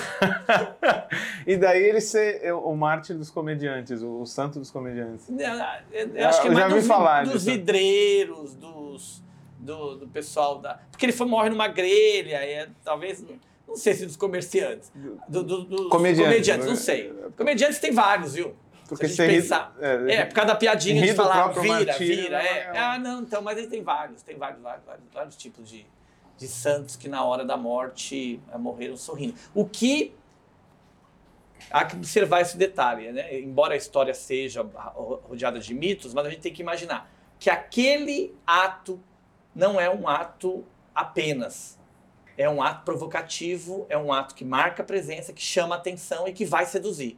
e 1.45 1.55
daí 1.55 1.83
ele 1.83 2.01
ser 2.01 2.51
o 2.53 2.75
mártir 2.75 3.15
dos 3.15 3.29
comediantes, 3.29 4.01
o 4.01 4.25
santo 4.25 4.59
dos 4.59 4.71
comediantes. 4.71 5.29
Eu, 5.29 6.07
eu 6.15 6.27
acho 6.27 6.41
que 6.41 6.47
é 6.47 6.55
já 6.55 6.67
vi 6.67 6.73
dos, 6.73 6.87
falar 6.87 7.23
dos 7.23 7.33
disso. 7.33 7.45
vidreiros, 7.45 8.55
dos, 8.55 9.23
do, 9.59 9.95
do, 9.97 10.07
pessoal 10.07 10.57
da... 10.57 10.79
Porque 10.89 11.05
ele 11.05 11.13
foi, 11.13 11.27
morre 11.27 11.49
numa 11.49 11.67
grelha, 11.67 12.37
é, 12.37 12.67
talvez... 12.83 13.23
Não 13.67 13.75
sei 13.75 13.93
se 13.93 14.05
dos 14.05 14.15
comerciantes. 14.15 14.89
Do, 15.27 15.43
do, 15.43 15.63
dos 15.65 15.89
comediantes, 15.89 16.31
comediantes, 16.31 16.65
não 16.67 16.75
sei. 16.77 17.13
Comediantes 17.35 17.79
tem 17.79 17.91
vários, 17.91 18.33
viu? 18.33 18.55
Porque 18.87 19.07
se 19.07 19.21
a 19.21 19.27
gente 19.27 19.41
pensar. 19.41 19.75
É, 19.79 20.15
é, 20.15 20.25
por 20.25 20.33
causa 20.33 20.53
da 20.53 20.55
piadinha 20.55 21.01
de 21.01 21.13
falar 21.13 21.49
vira, 21.49 21.85
martírio, 21.85 22.23
vira. 22.23 22.43
É. 22.43 22.57
é. 22.73 22.77
Ah, 22.77 22.97
não, 22.97 23.21
então, 23.21 23.41
mas 23.41 23.57
aí 23.57 23.67
tem 23.67 23.83
vários, 23.83 24.21
tem 24.21 24.37
vários, 24.37 24.61
vários, 24.61 24.85
vários, 24.85 25.05
vários 25.13 25.35
tipos 25.35 25.69
de, 25.69 25.85
de 26.37 26.47
santos 26.47 26.95
que 26.95 27.09
na 27.09 27.23
hora 27.23 27.43
da 27.43 27.57
morte 27.57 28.39
morreram 28.57 28.95
sorrindo. 28.95 29.35
O 29.53 29.65
que 29.65 30.15
há 31.71 31.85
que 31.85 31.95
observar 31.95 32.41
esse 32.41 32.57
detalhe, 32.57 33.11
né? 33.11 33.39
Embora 33.39 33.73
a 33.73 33.77
história 33.77 34.13
seja 34.13 34.61
rodeada 34.63 35.59
de 35.59 35.73
mitos, 35.73 36.13
mas 36.13 36.25
a 36.25 36.29
gente 36.29 36.41
tem 36.41 36.53
que 36.53 36.61
imaginar 36.61 37.11
que 37.39 37.49
aquele 37.49 38.35
ato 38.45 38.99
não 39.53 39.79
é 39.79 39.89
um 39.89 40.07
ato 40.07 40.63
apenas. 40.93 41.77
É 42.37 42.47
um 42.47 42.61
ato 42.61 42.85
provocativo, 42.85 43.87
é 43.89 43.97
um 43.97 44.13
ato 44.13 44.35
que 44.35 44.45
marca 44.45 44.83
a 44.83 44.85
presença, 44.85 45.33
que 45.33 45.41
chama 45.41 45.75
a 45.75 45.77
atenção 45.77 46.27
e 46.27 46.33
que 46.33 46.45
vai 46.45 46.65
seduzir. 46.67 47.17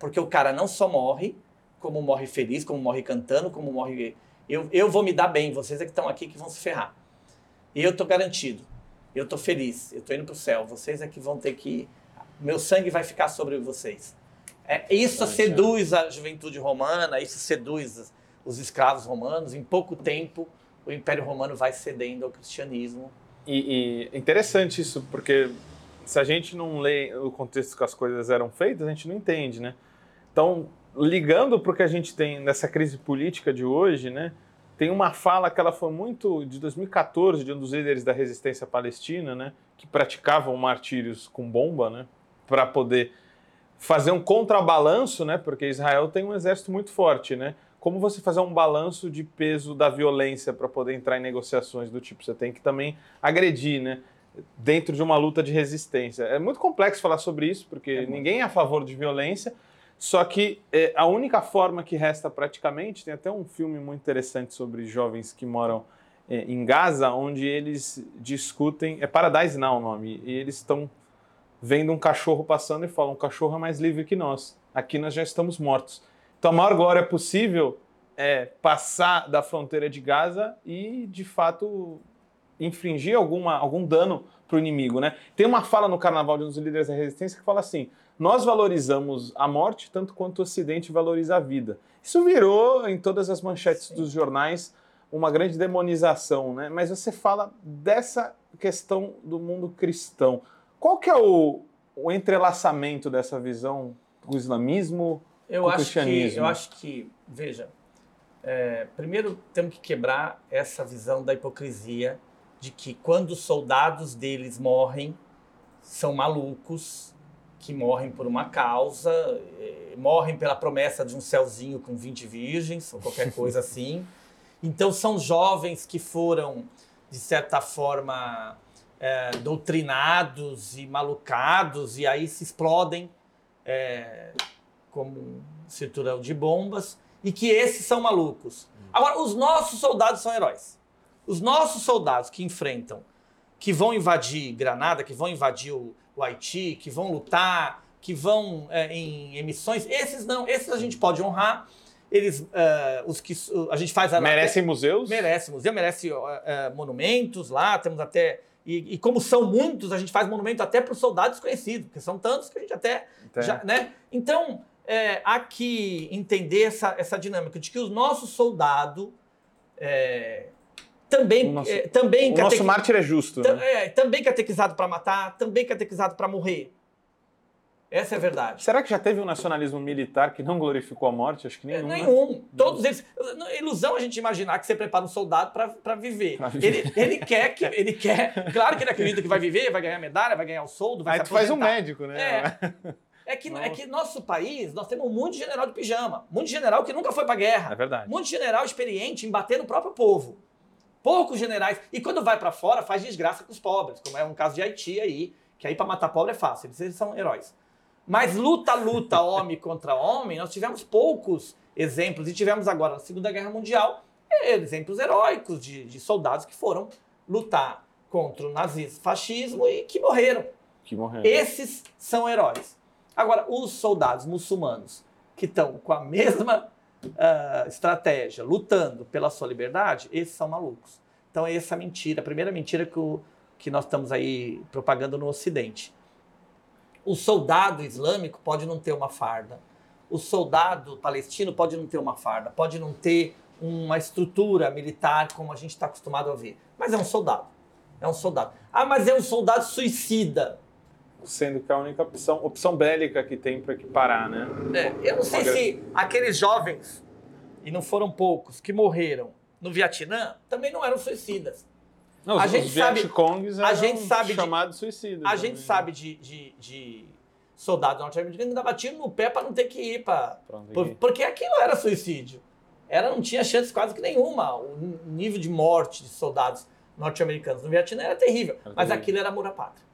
Porque 0.00 0.18
o 0.18 0.26
cara 0.26 0.52
não 0.52 0.66
só 0.66 0.88
morre, 0.88 1.36
como 1.78 2.00
morre 2.02 2.26
feliz, 2.26 2.64
como 2.64 2.80
morre 2.80 3.02
cantando, 3.02 3.50
como 3.50 3.70
morre. 3.70 4.16
Eu, 4.48 4.66
eu 4.72 4.90
vou 4.90 5.02
me 5.02 5.12
dar 5.12 5.28
bem, 5.28 5.52
vocês 5.52 5.80
é 5.80 5.84
que 5.84 5.90
estão 5.90 6.08
aqui 6.08 6.26
que 6.26 6.38
vão 6.38 6.48
se 6.48 6.58
ferrar. 6.58 6.96
E 7.74 7.84
eu 7.84 7.94
tô 7.94 8.04
garantido. 8.06 8.64
Eu 9.14 9.28
tô 9.28 9.36
feliz, 9.36 9.92
eu 9.92 10.00
tô 10.00 10.14
indo 10.14 10.24
pro 10.24 10.34
céu. 10.34 10.66
Vocês 10.66 11.02
é 11.02 11.06
que 11.06 11.20
vão 11.20 11.36
ter 11.36 11.52
que. 11.52 11.86
Meu 12.40 12.58
sangue 12.58 12.88
vai 12.88 13.04
ficar 13.04 13.28
sobre 13.28 13.58
vocês. 13.58 14.16
É, 14.66 14.92
isso 14.92 15.26
seduz 15.26 15.92
a 15.92 16.08
juventude 16.08 16.58
romana, 16.58 17.20
isso 17.20 17.38
seduz 17.38 18.10
os 18.44 18.58
escravos 18.58 19.04
romanos. 19.04 19.52
Em 19.52 19.62
pouco 19.62 19.94
tempo, 19.94 20.48
o 20.86 20.92
Império 20.92 21.24
Romano 21.24 21.54
vai 21.54 21.72
cedendo 21.72 22.24
ao 22.24 22.30
cristianismo. 22.30 23.10
E, 23.46 24.08
e 24.12 24.18
interessante 24.18 24.80
isso, 24.80 25.06
porque 25.10 25.50
se 26.06 26.18
a 26.18 26.24
gente 26.24 26.56
não 26.56 26.78
lê 26.78 27.14
o 27.14 27.30
contexto 27.30 27.76
que 27.76 27.84
as 27.84 27.94
coisas 27.94 28.30
eram 28.30 28.48
feitas, 28.48 28.86
a 28.86 28.90
gente 28.90 29.06
não 29.06 29.16
entende, 29.16 29.60
né? 29.60 29.74
Então, 30.32 30.68
ligando 30.96 31.58
para 31.58 31.72
o 31.72 31.74
que 31.74 31.82
a 31.82 31.86
gente 31.86 32.14
tem 32.14 32.40
nessa 32.40 32.68
crise 32.68 32.98
política 32.98 33.52
de 33.52 33.64
hoje, 33.64 34.10
né? 34.10 34.32
Tem 34.76 34.90
uma 34.90 35.12
fala 35.12 35.50
que 35.50 35.60
ela 35.60 35.72
foi 35.72 35.92
muito 35.92 36.44
de 36.46 36.58
2014 36.58 37.44
de 37.44 37.52
um 37.52 37.58
dos 37.58 37.72
líderes 37.72 38.02
da 38.02 38.12
resistência 38.12 38.66
palestina, 38.66 39.34
né? 39.34 39.52
Que 39.76 39.86
praticavam 39.86 40.56
martírios 40.56 41.28
com 41.28 41.48
bomba, 41.50 41.90
né? 41.90 42.06
Para 42.46 42.66
poder 42.66 43.12
fazer 43.78 44.10
um 44.10 44.20
contrabalanço, 44.20 45.24
né? 45.24 45.36
Porque 45.36 45.66
Israel 45.66 46.08
tem 46.08 46.24
um 46.24 46.34
exército 46.34 46.70
muito 46.70 46.90
forte, 46.90 47.36
né? 47.36 47.54
Como 47.78 47.98
você 47.98 48.20
fazer 48.20 48.40
um 48.40 48.52
balanço 48.52 49.10
de 49.10 49.24
peso 49.24 49.74
da 49.74 49.88
violência 49.88 50.52
para 50.52 50.68
poder 50.68 50.94
entrar 50.94 51.16
em 51.16 51.20
negociações 51.20 51.90
do 51.90 52.00
tipo? 52.00 52.22
Você 52.22 52.34
tem 52.34 52.52
que 52.52 52.60
também 52.60 52.96
agredir, 53.22 53.82
né? 53.82 54.00
Dentro 54.56 54.94
de 54.94 55.02
uma 55.02 55.16
luta 55.16 55.42
de 55.42 55.50
resistência. 55.50 56.24
É 56.24 56.38
muito 56.38 56.60
complexo 56.60 57.00
falar 57.00 57.18
sobre 57.18 57.46
isso, 57.46 57.66
porque 57.68 57.90
é 57.90 58.06
ninguém 58.06 58.40
é 58.40 58.42
a 58.42 58.48
favor 58.48 58.84
de 58.84 58.94
violência, 58.94 59.54
só 60.00 60.24
que 60.24 60.62
é, 60.72 60.94
a 60.96 61.04
única 61.04 61.42
forma 61.42 61.82
que 61.82 61.94
resta 61.94 62.30
praticamente, 62.30 63.04
tem 63.04 63.12
até 63.12 63.30
um 63.30 63.44
filme 63.44 63.78
muito 63.78 64.00
interessante 64.00 64.54
sobre 64.54 64.86
jovens 64.86 65.30
que 65.30 65.44
moram 65.44 65.84
é, 66.26 66.38
em 66.44 66.64
Gaza, 66.64 67.10
onde 67.10 67.46
eles 67.46 68.02
discutem, 68.16 68.96
é 69.02 69.06
Paradise 69.06 69.58
Now 69.58 69.76
o 69.76 69.80
nome, 69.80 70.22
e 70.24 70.32
eles 70.32 70.56
estão 70.56 70.88
vendo 71.60 71.92
um 71.92 71.98
cachorro 71.98 72.42
passando 72.42 72.86
e 72.86 72.88
falam, 72.88 73.12
o 73.12 73.16
cachorro 73.16 73.56
é 73.56 73.58
mais 73.58 73.78
livre 73.78 74.02
que 74.06 74.16
nós, 74.16 74.58
aqui 74.74 74.98
nós 74.98 75.12
já 75.12 75.22
estamos 75.22 75.58
mortos. 75.58 76.02
Então 76.38 76.50
a 76.50 76.54
maior 76.54 76.74
glória 76.74 77.04
possível 77.04 77.78
é 78.16 78.46
passar 78.46 79.28
da 79.28 79.42
fronteira 79.42 79.90
de 79.90 80.00
Gaza 80.00 80.56
e, 80.64 81.06
de 81.08 81.24
fato, 81.26 82.00
infringir 82.58 83.14
alguma, 83.14 83.54
algum 83.54 83.84
dano 83.84 84.24
para 84.48 84.56
o 84.56 84.58
inimigo. 84.58 84.98
Né? 84.98 85.14
Tem 85.36 85.46
uma 85.46 85.60
fala 85.60 85.88
no 85.88 85.98
Carnaval 85.98 86.38
de 86.38 86.44
um 86.44 86.46
dos 86.46 86.56
líderes 86.56 86.88
da 86.88 86.94
resistência 86.94 87.38
que 87.38 87.44
fala 87.44 87.60
assim, 87.60 87.90
nós 88.20 88.44
valorizamos 88.44 89.32
a 89.34 89.48
morte 89.48 89.90
tanto 89.90 90.12
quanto 90.12 90.40
o 90.40 90.42
Ocidente 90.42 90.92
valoriza 90.92 91.36
a 91.36 91.40
vida. 91.40 91.78
Isso 92.02 92.22
virou 92.22 92.86
em 92.86 92.98
todas 92.98 93.30
as 93.30 93.40
manchetes 93.40 93.84
Sim. 93.84 93.94
dos 93.94 94.10
jornais 94.10 94.74
uma 95.10 95.30
grande 95.30 95.56
demonização, 95.56 96.52
né? 96.52 96.68
Mas 96.68 96.90
você 96.90 97.10
fala 97.10 97.50
dessa 97.62 98.36
questão 98.58 99.14
do 99.24 99.38
mundo 99.38 99.70
cristão. 99.70 100.42
Qual 100.78 100.98
que 100.98 101.08
é 101.08 101.16
o, 101.16 101.62
o 101.96 102.12
entrelaçamento 102.12 103.08
dessa 103.08 103.40
visão 103.40 103.96
do 104.28 104.36
islamismo 104.36 105.22
eu 105.48 105.62
com 105.62 105.70
o 105.70 105.72
cristianismo? 105.72 106.32
Que, 106.32 106.38
eu 106.40 106.44
acho 106.44 106.70
que, 106.72 107.10
veja, 107.26 107.70
é, 108.42 108.86
primeiro 108.98 109.38
temos 109.54 109.76
que 109.76 109.80
quebrar 109.80 110.44
essa 110.50 110.84
visão 110.84 111.24
da 111.24 111.32
hipocrisia 111.32 112.20
de 112.60 112.70
que 112.70 112.92
quando 112.92 113.30
os 113.30 113.40
soldados 113.40 114.14
deles 114.14 114.58
morrem, 114.58 115.16
são 115.80 116.14
malucos, 116.14 117.14
que 117.60 117.74
morrem 117.74 118.10
por 118.10 118.26
uma 118.26 118.46
causa, 118.46 119.12
eh, 119.60 119.94
morrem 119.96 120.36
pela 120.36 120.56
promessa 120.56 121.04
de 121.04 121.14
um 121.14 121.20
céuzinho 121.20 121.78
com 121.78 121.94
20 121.94 122.26
virgens, 122.26 122.92
ou 122.92 123.00
qualquer 123.00 123.30
coisa 123.36 123.60
assim. 123.60 124.04
Então, 124.62 124.90
são 124.92 125.18
jovens 125.18 125.84
que 125.84 125.98
foram, 125.98 126.64
de 127.10 127.18
certa 127.18 127.60
forma, 127.60 128.58
é, 128.98 129.30
doutrinados 129.42 130.76
e 130.76 130.86
malucados, 130.86 131.98
e 131.98 132.06
aí 132.06 132.26
se 132.26 132.42
explodem 132.42 133.10
é, 133.64 134.32
como 134.90 135.42
cinturão 135.68 136.20
de 136.20 136.32
bombas, 136.32 136.98
e 137.22 137.30
que 137.30 137.48
esses 137.48 137.84
são 137.84 138.00
malucos. 138.00 138.68
Agora, 138.92 139.20
os 139.20 139.34
nossos 139.34 139.78
soldados 139.78 140.22
são 140.22 140.34
heróis. 140.34 140.78
Os 141.26 141.40
nossos 141.40 141.82
soldados 141.82 142.30
que 142.30 142.42
enfrentam, 142.42 143.02
que 143.58 143.72
vão 143.72 143.92
invadir 143.92 144.52
Granada, 144.54 145.04
que 145.04 145.12
vão 145.12 145.28
invadir 145.28 145.72
o, 145.72 145.94
o 146.20 146.24
Haiti, 146.24 146.76
que 146.80 146.90
vão 146.90 147.12
lutar, 147.12 147.84
que 148.00 148.14
vão 148.14 148.66
é, 148.70 148.86
em 148.92 149.36
emissões. 149.36 149.86
Esses 149.88 150.26
não, 150.26 150.48
esses 150.48 150.70
a 150.70 150.78
gente 150.78 150.96
pode 150.96 151.22
honrar. 151.22 151.68
Eles, 152.10 152.40
uh, 152.40 152.46
os 153.06 153.20
que 153.20 153.36
a 153.70 153.76
gente 153.76 153.92
faz 153.92 154.12
a, 154.12 154.20
merecem 154.20 154.64
museus, 154.64 155.08
merece 155.08 155.50
museu, 155.52 155.72
merece 155.72 156.10
uh, 156.10 156.16
uh, 156.16 156.74
monumentos 156.74 157.50
lá. 157.50 157.78
Temos 157.78 158.00
até 158.00 158.40
e, 158.66 158.94
e, 158.94 158.98
como 158.98 159.20
são 159.20 159.46
muitos, 159.46 159.92
a 159.92 159.98
gente 159.98 160.12
faz 160.12 160.28
monumento 160.28 160.62
até 160.62 160.80
para 160.80 160.92
os 160.92 160.98
soldados 160.98 161.32
desconhecidos, 161.32 161.86
porque 161.86 162.00
são 162.00 162.18
tantos 162.18 162.48
que 162.50 162.58
a 162.58 162.60
gente 162.60 162.72
até, 162.72 163.06
já, 163.36 163.62
né? 163.64 163.92
Então 164.12 164.62
é, 164.86 165.20
há 165.24 165.38
que 165.40 166.08
entender 166.10 166.64
essa, 166.64 166.94
essa 166.98 167.16
dinâmica 167.16 167.58
de 167.60 167.70
que 167.70 167.78
o 167.78 167.88
nosso 167.88 168.26
soldado 168.26 169.14
é, 169.76 170.48
também, 171.10 171.52
nosso, 171.52 171.70
é, 171.70 171.80
também 171.88 172.32
o 172.32 172.36
nosso 172.38 172.64
mártir 172.64 172.94
é 172.94 173.02
justo. 173.02 173.42
Tam, 173.42 173.56
né? 173.56 173.84
é, 173.84 173.88
também 173.88 174.22
catequizado 174.22 174.74
para 174.76 174.86
matar, 174.86 175.36
também 175.36 175.66
catequizado 175.66 176.14
para 176.14 176.28
morrer. 176.28 176.72
Essa 177.90 178.14
é 178.14 178.18
a 178.18 178.20
verdade. 178.20 178.62
Será 178.62 178.84
que 178.84 178.88
já 178.88 179.00
teve 179.00 179.20
um 179.20 179.24
nacionalismo 179.24 179.80
militar 179.80 180.32
que 180.32 180.44
não 180.44 180.60
glorificou 180.60 181.08
a 181.08 181.12
morte? 181.12 181.48
Acho 181.48 181.58
que 181.58 181.66
nenhum. 181.66 181.92
É, 181.92 181.96
nenhum. 181.96 182.32
Né? 182.34 182.40
Todos 182.56 182.84
eles. 182.84 183.04
Ilusão 183.58 183.96
a 183.96 184.00
gente 184.00 184.16
imaginar 184.16 184.60
que 184.60 184.66
você 184.66 184.76
prepara 184.76 185.04
um 185.04 185.08
soldado 185.08 185.50
para 185.50 185.94
viver. 185.96 186.38
viver. 186.52 186.66
Ele, 186.66 186.92
ele 186.94 187.18
quer 187.18 187.48
que. 187.52 187.64
Ele 187.64 187.92
quer. 187.92 188.52
Claro 188.52 188.76
que 188.76 188.84
ele 188.84 188.92
acredita 188.92 189.20
que 189.20 189.26
vai 189.26 189.40
viver, 189.40 189.72
vai 189.72 189.82
ganhar 189.82 189.98
medalha, 189.98 190.36
vai 190.36 190.46
ganhar 190.46 190.62
o 190.62 190.68
soldo, 190.68 191.02
vai 191.02 191.18
Aí 191.18 191.24
tu 191.24 191.30
faz 191.30 191.50
um 191.50 191.56
médico, 191.56 192.06
né? 192.06 192.20
É. 192.20 192.94
É 193.26 193.36
que, 193.36 193.48
é 193.48 193.70
que 193.70 193.86
nosso 193.86 194.22
país, 194.22 194.74
nós 194.74 194.88
temos 194.88 195.08
muito 195.08 195.36
general 195.36 195.64
de 195.64 195.72
pijama. 195.72 196.26
Muito 196.30 196.50
general 196.50 196.82
que 196.82 196.92
nunca 196.92 197.12
foi 197.12 197.24
pra 197.24 197.36
guerra. 197.36 197.72
É 197.72 197.76
verdade. 197.76 198.08
Muito 198.08 198.28
general 198.28 198.64
experiente 198.64 199.24
em 199.24 199.30
bater 199.30 199.56
no 199.56 199.64
próprio 199.64 199.92
povo. 199.92 200.42
Poucos 201.02 201.38
generais. 201.38 201.80
E 201.92 202.00
quando 202.00 202.22
vai 202.22 202.38
para 202.38 202.52
fora, 202.52 202.82
faz 202.82 203.02
desgraça 203.02 203.44
com 203.44 203.52
os 203.52 203.58
pobres, 203.58 204.00
como 204.04 204.18
é 204.18 204.24
um 204.24 204.34
caso 204.34 204.54
de 204.54 204.62
Haiti 204.62 205.00
aí, 205.00 205.34
que 205.58 205.66
aí 205.66 205.74
para 205.74 205.86
matar 205.86 206.08
pobre 206.10 206.32
é 206.32 206.34
fácil, 206.34 206.70
eles 206.78 206.94
são 206.94 207.16
heróis. 207.16 207.54
Mas 208.06 208.34
luta, 208.34 208.74
luta, 208.74 209.20
homem 209.22 209.56
contra 209.56 209.94
homem, 209.94 210.38
nós 210.38 210.52
tivemos 210.52 210.82
poucos 210.82 211.56
exemplos, 211.76 212.28
e 212.28 212.34
tivemos 212.34 212.68
agora 212.68 212.94
na 212.94 212.98
Segunda 212.98 213.30
Guerra 213.30 213.50
Mundial 213.50 214.04
exemplos 214.42 214.98
heróicos 214.98 215.60
de, 215.60 215.84
de 215.84 215.98
soldados 215.98 216.46
que 216.46 216.54
foram 216.54 216.88
lutar 217.28 217.84
contra 218.08 218.46
o 218.46 218.52
nazismo, 218.52 219.00
fascismo 219.02 219.66
e 219.66 219.82
que 219.82 220.00
morreram. 220.00 220.44
Que 220.84 220.96
morreram. 220.96 221.24
Esses 221.24 221.84
são 221.96 222.28
heróis. 222.28 222.76
Agora, 223.16 223.44
os 223.48 223.72
soldados 223.72 224.26
muçulmanos 224.26 225.04
que 225.36 225.46
estão 225.46 225.78
com 225.78 225.92
a 225.92 226.00
mesma 226.00 226.68
uh, 227.04 227.68
estratégia, 227.68 228.44
lutando 228.44 229.04
pela 229.04 229.30
sua 229.30 229.48
liberdade, 229.48 230.08
esses 230.12 230.34
são 230.34 230.48
malucos. 230.48 231.00
Então, 231.30 231.46
essa 231.46 231.74
é 231.74 231.76
a 231.76 231.78
mentira, 231.78 232.20
a 232.20 232.24
primeira 232.24 232.50
mentira 232.50 232.84
que, 232.84 232.98
o, 232.98 233.20
que 233.58 233.70
nós 233.70 233.84
estamos 233.84 234.10
aí 234.10 234.62
propagando 234.72 235.16
no 235.16 235.26
Ocidente. 235.26 235.94
O 237.04 237.14
soldado 237.14 237.82
islâmico 237.82 238.40
pode 238.42 238.66
não 238.66 238.78
ter 238.78 238.92
uma 238.92 239.08
farda. 239.08 239.60
O 240.10 240.18
soldado 240.18 240.96
palestino 240.96 241.52
pode 241.52 241.76
não 241.76 241.86
ter 241.86 241.98
uma 241.98 242.16
farda, 242.16 242.50
pode 242.50 242.78
não 242.78 242.92
ter 242.92 243.36
uma 243.60 243.96
estrutura 243.96 244.70
militar 244.70 245.28
como 245.34 245.52
a 245.52 245.56
gente 245.56 245.70
está 245.70 245.86
acostumado 245.86 246.30
a 246.30 246.34
ver. 246.34 246.58
Mas 246.78 246.92
é 246.92 246.96
um 246.96 247.04
soldado. 247.04 247.46
É 248.00 248.08
um 248.08 248.12
soldado. 248.12 248.52
Ah, 248.72 248.84
mas 248.84 249.06
é 249.06 249.14
um 249.14 249.22
soldado 249.22 249.64
suicida. 249.64 250.58
Sendo 251.24 251.60
que 251.60 251.70
é 251.70 251.74
a 251.74 251.78
única 251.78 252.02
opção, 252.02 252.44
opção 252.44 252.76
bélica 252.76 253.22
que 253.22 253.36
tem 253.36 253.60
para 253.60 253.74
equiparar, 253.74 254.28
né? 254.28 254.48
É, 254.74 255.10
eu 255.10 255.16
não 255.16 255.22
sei 255.22 255.44
se 255.44 255.82
aqueles 255.94 256.36
jovens, 256.36 257.04
e 257.64 257.70
não 257.70 257.82
foram 257.82 258.10
poucos, 258.10 258.60
que 258.60 258.72
morreram 258.72 259.30
no 259.60 259.70
Vietnã, 259.70 260.36
também 260.48 260.72
não 260.72 260.84
eram 260.84 260.98
suicidas. 260.98 261.66
Não, 262.24 262.38
a 262.38 262.46
os 262.46 262.50
gente 262.50 262.70
sabe, 262.70 263.00
eram 263.00 263.66
a 263.66 263.74
gente 263.74 264.00
sabe 264.00 264.34
chamados 264.34 264.76
suicidas. 264.76 265.24
A 265.24 265.36
gente 265.36 265.58
sabe 265.58 265.92
de, 265.92 266.16
de, 266.16 266.54
de 266.58 267.08
soldado 267.56 268.00
norte-americano 268.00 268.50
que 268.50 268.54
dava 268.54 268.74
tiro 268.74 268.96
no 268.98 269.10
pé 269.10 269.30
para 269.30 269.42
não 269.42 269.52
ter 269.52 269.64
que 269.64 269.80
ir 269.80 270.04
para. 270.04 270.40
Por, 270.72 270.94
porque 270.96 271.22
aquilo 271.22 271.54
era 271.60 271.76
suicídio. 271.76 272.42
Era, 272.88 273.10
não 273.10 273.20
tinha 273.20 273.44
chance 273.44 273.72
quase 273.72 273.94
que 273.94 274.00
nenhuma. 274.00 274.56
O 274.56 274.98
nível 275.06 275.38
de 275.38 275.48
morte 275.48 276.02
de 276.02 276.08
soldados 276.08 276.66
norte-americanos 276.98 277.62
no 277.62 277.70
Vietnã 277.70 278.02
era 278.02 278.16
terrível. 278.16 278.56
Era 278.64 278.74
mas 278.74 278.88
terrível. 278.88 278.96
aquilo 278.96 279.18
era 279.18 279.28
amor 279.28 279.46
à 279.46 279.50
pátria. 279.50 279.89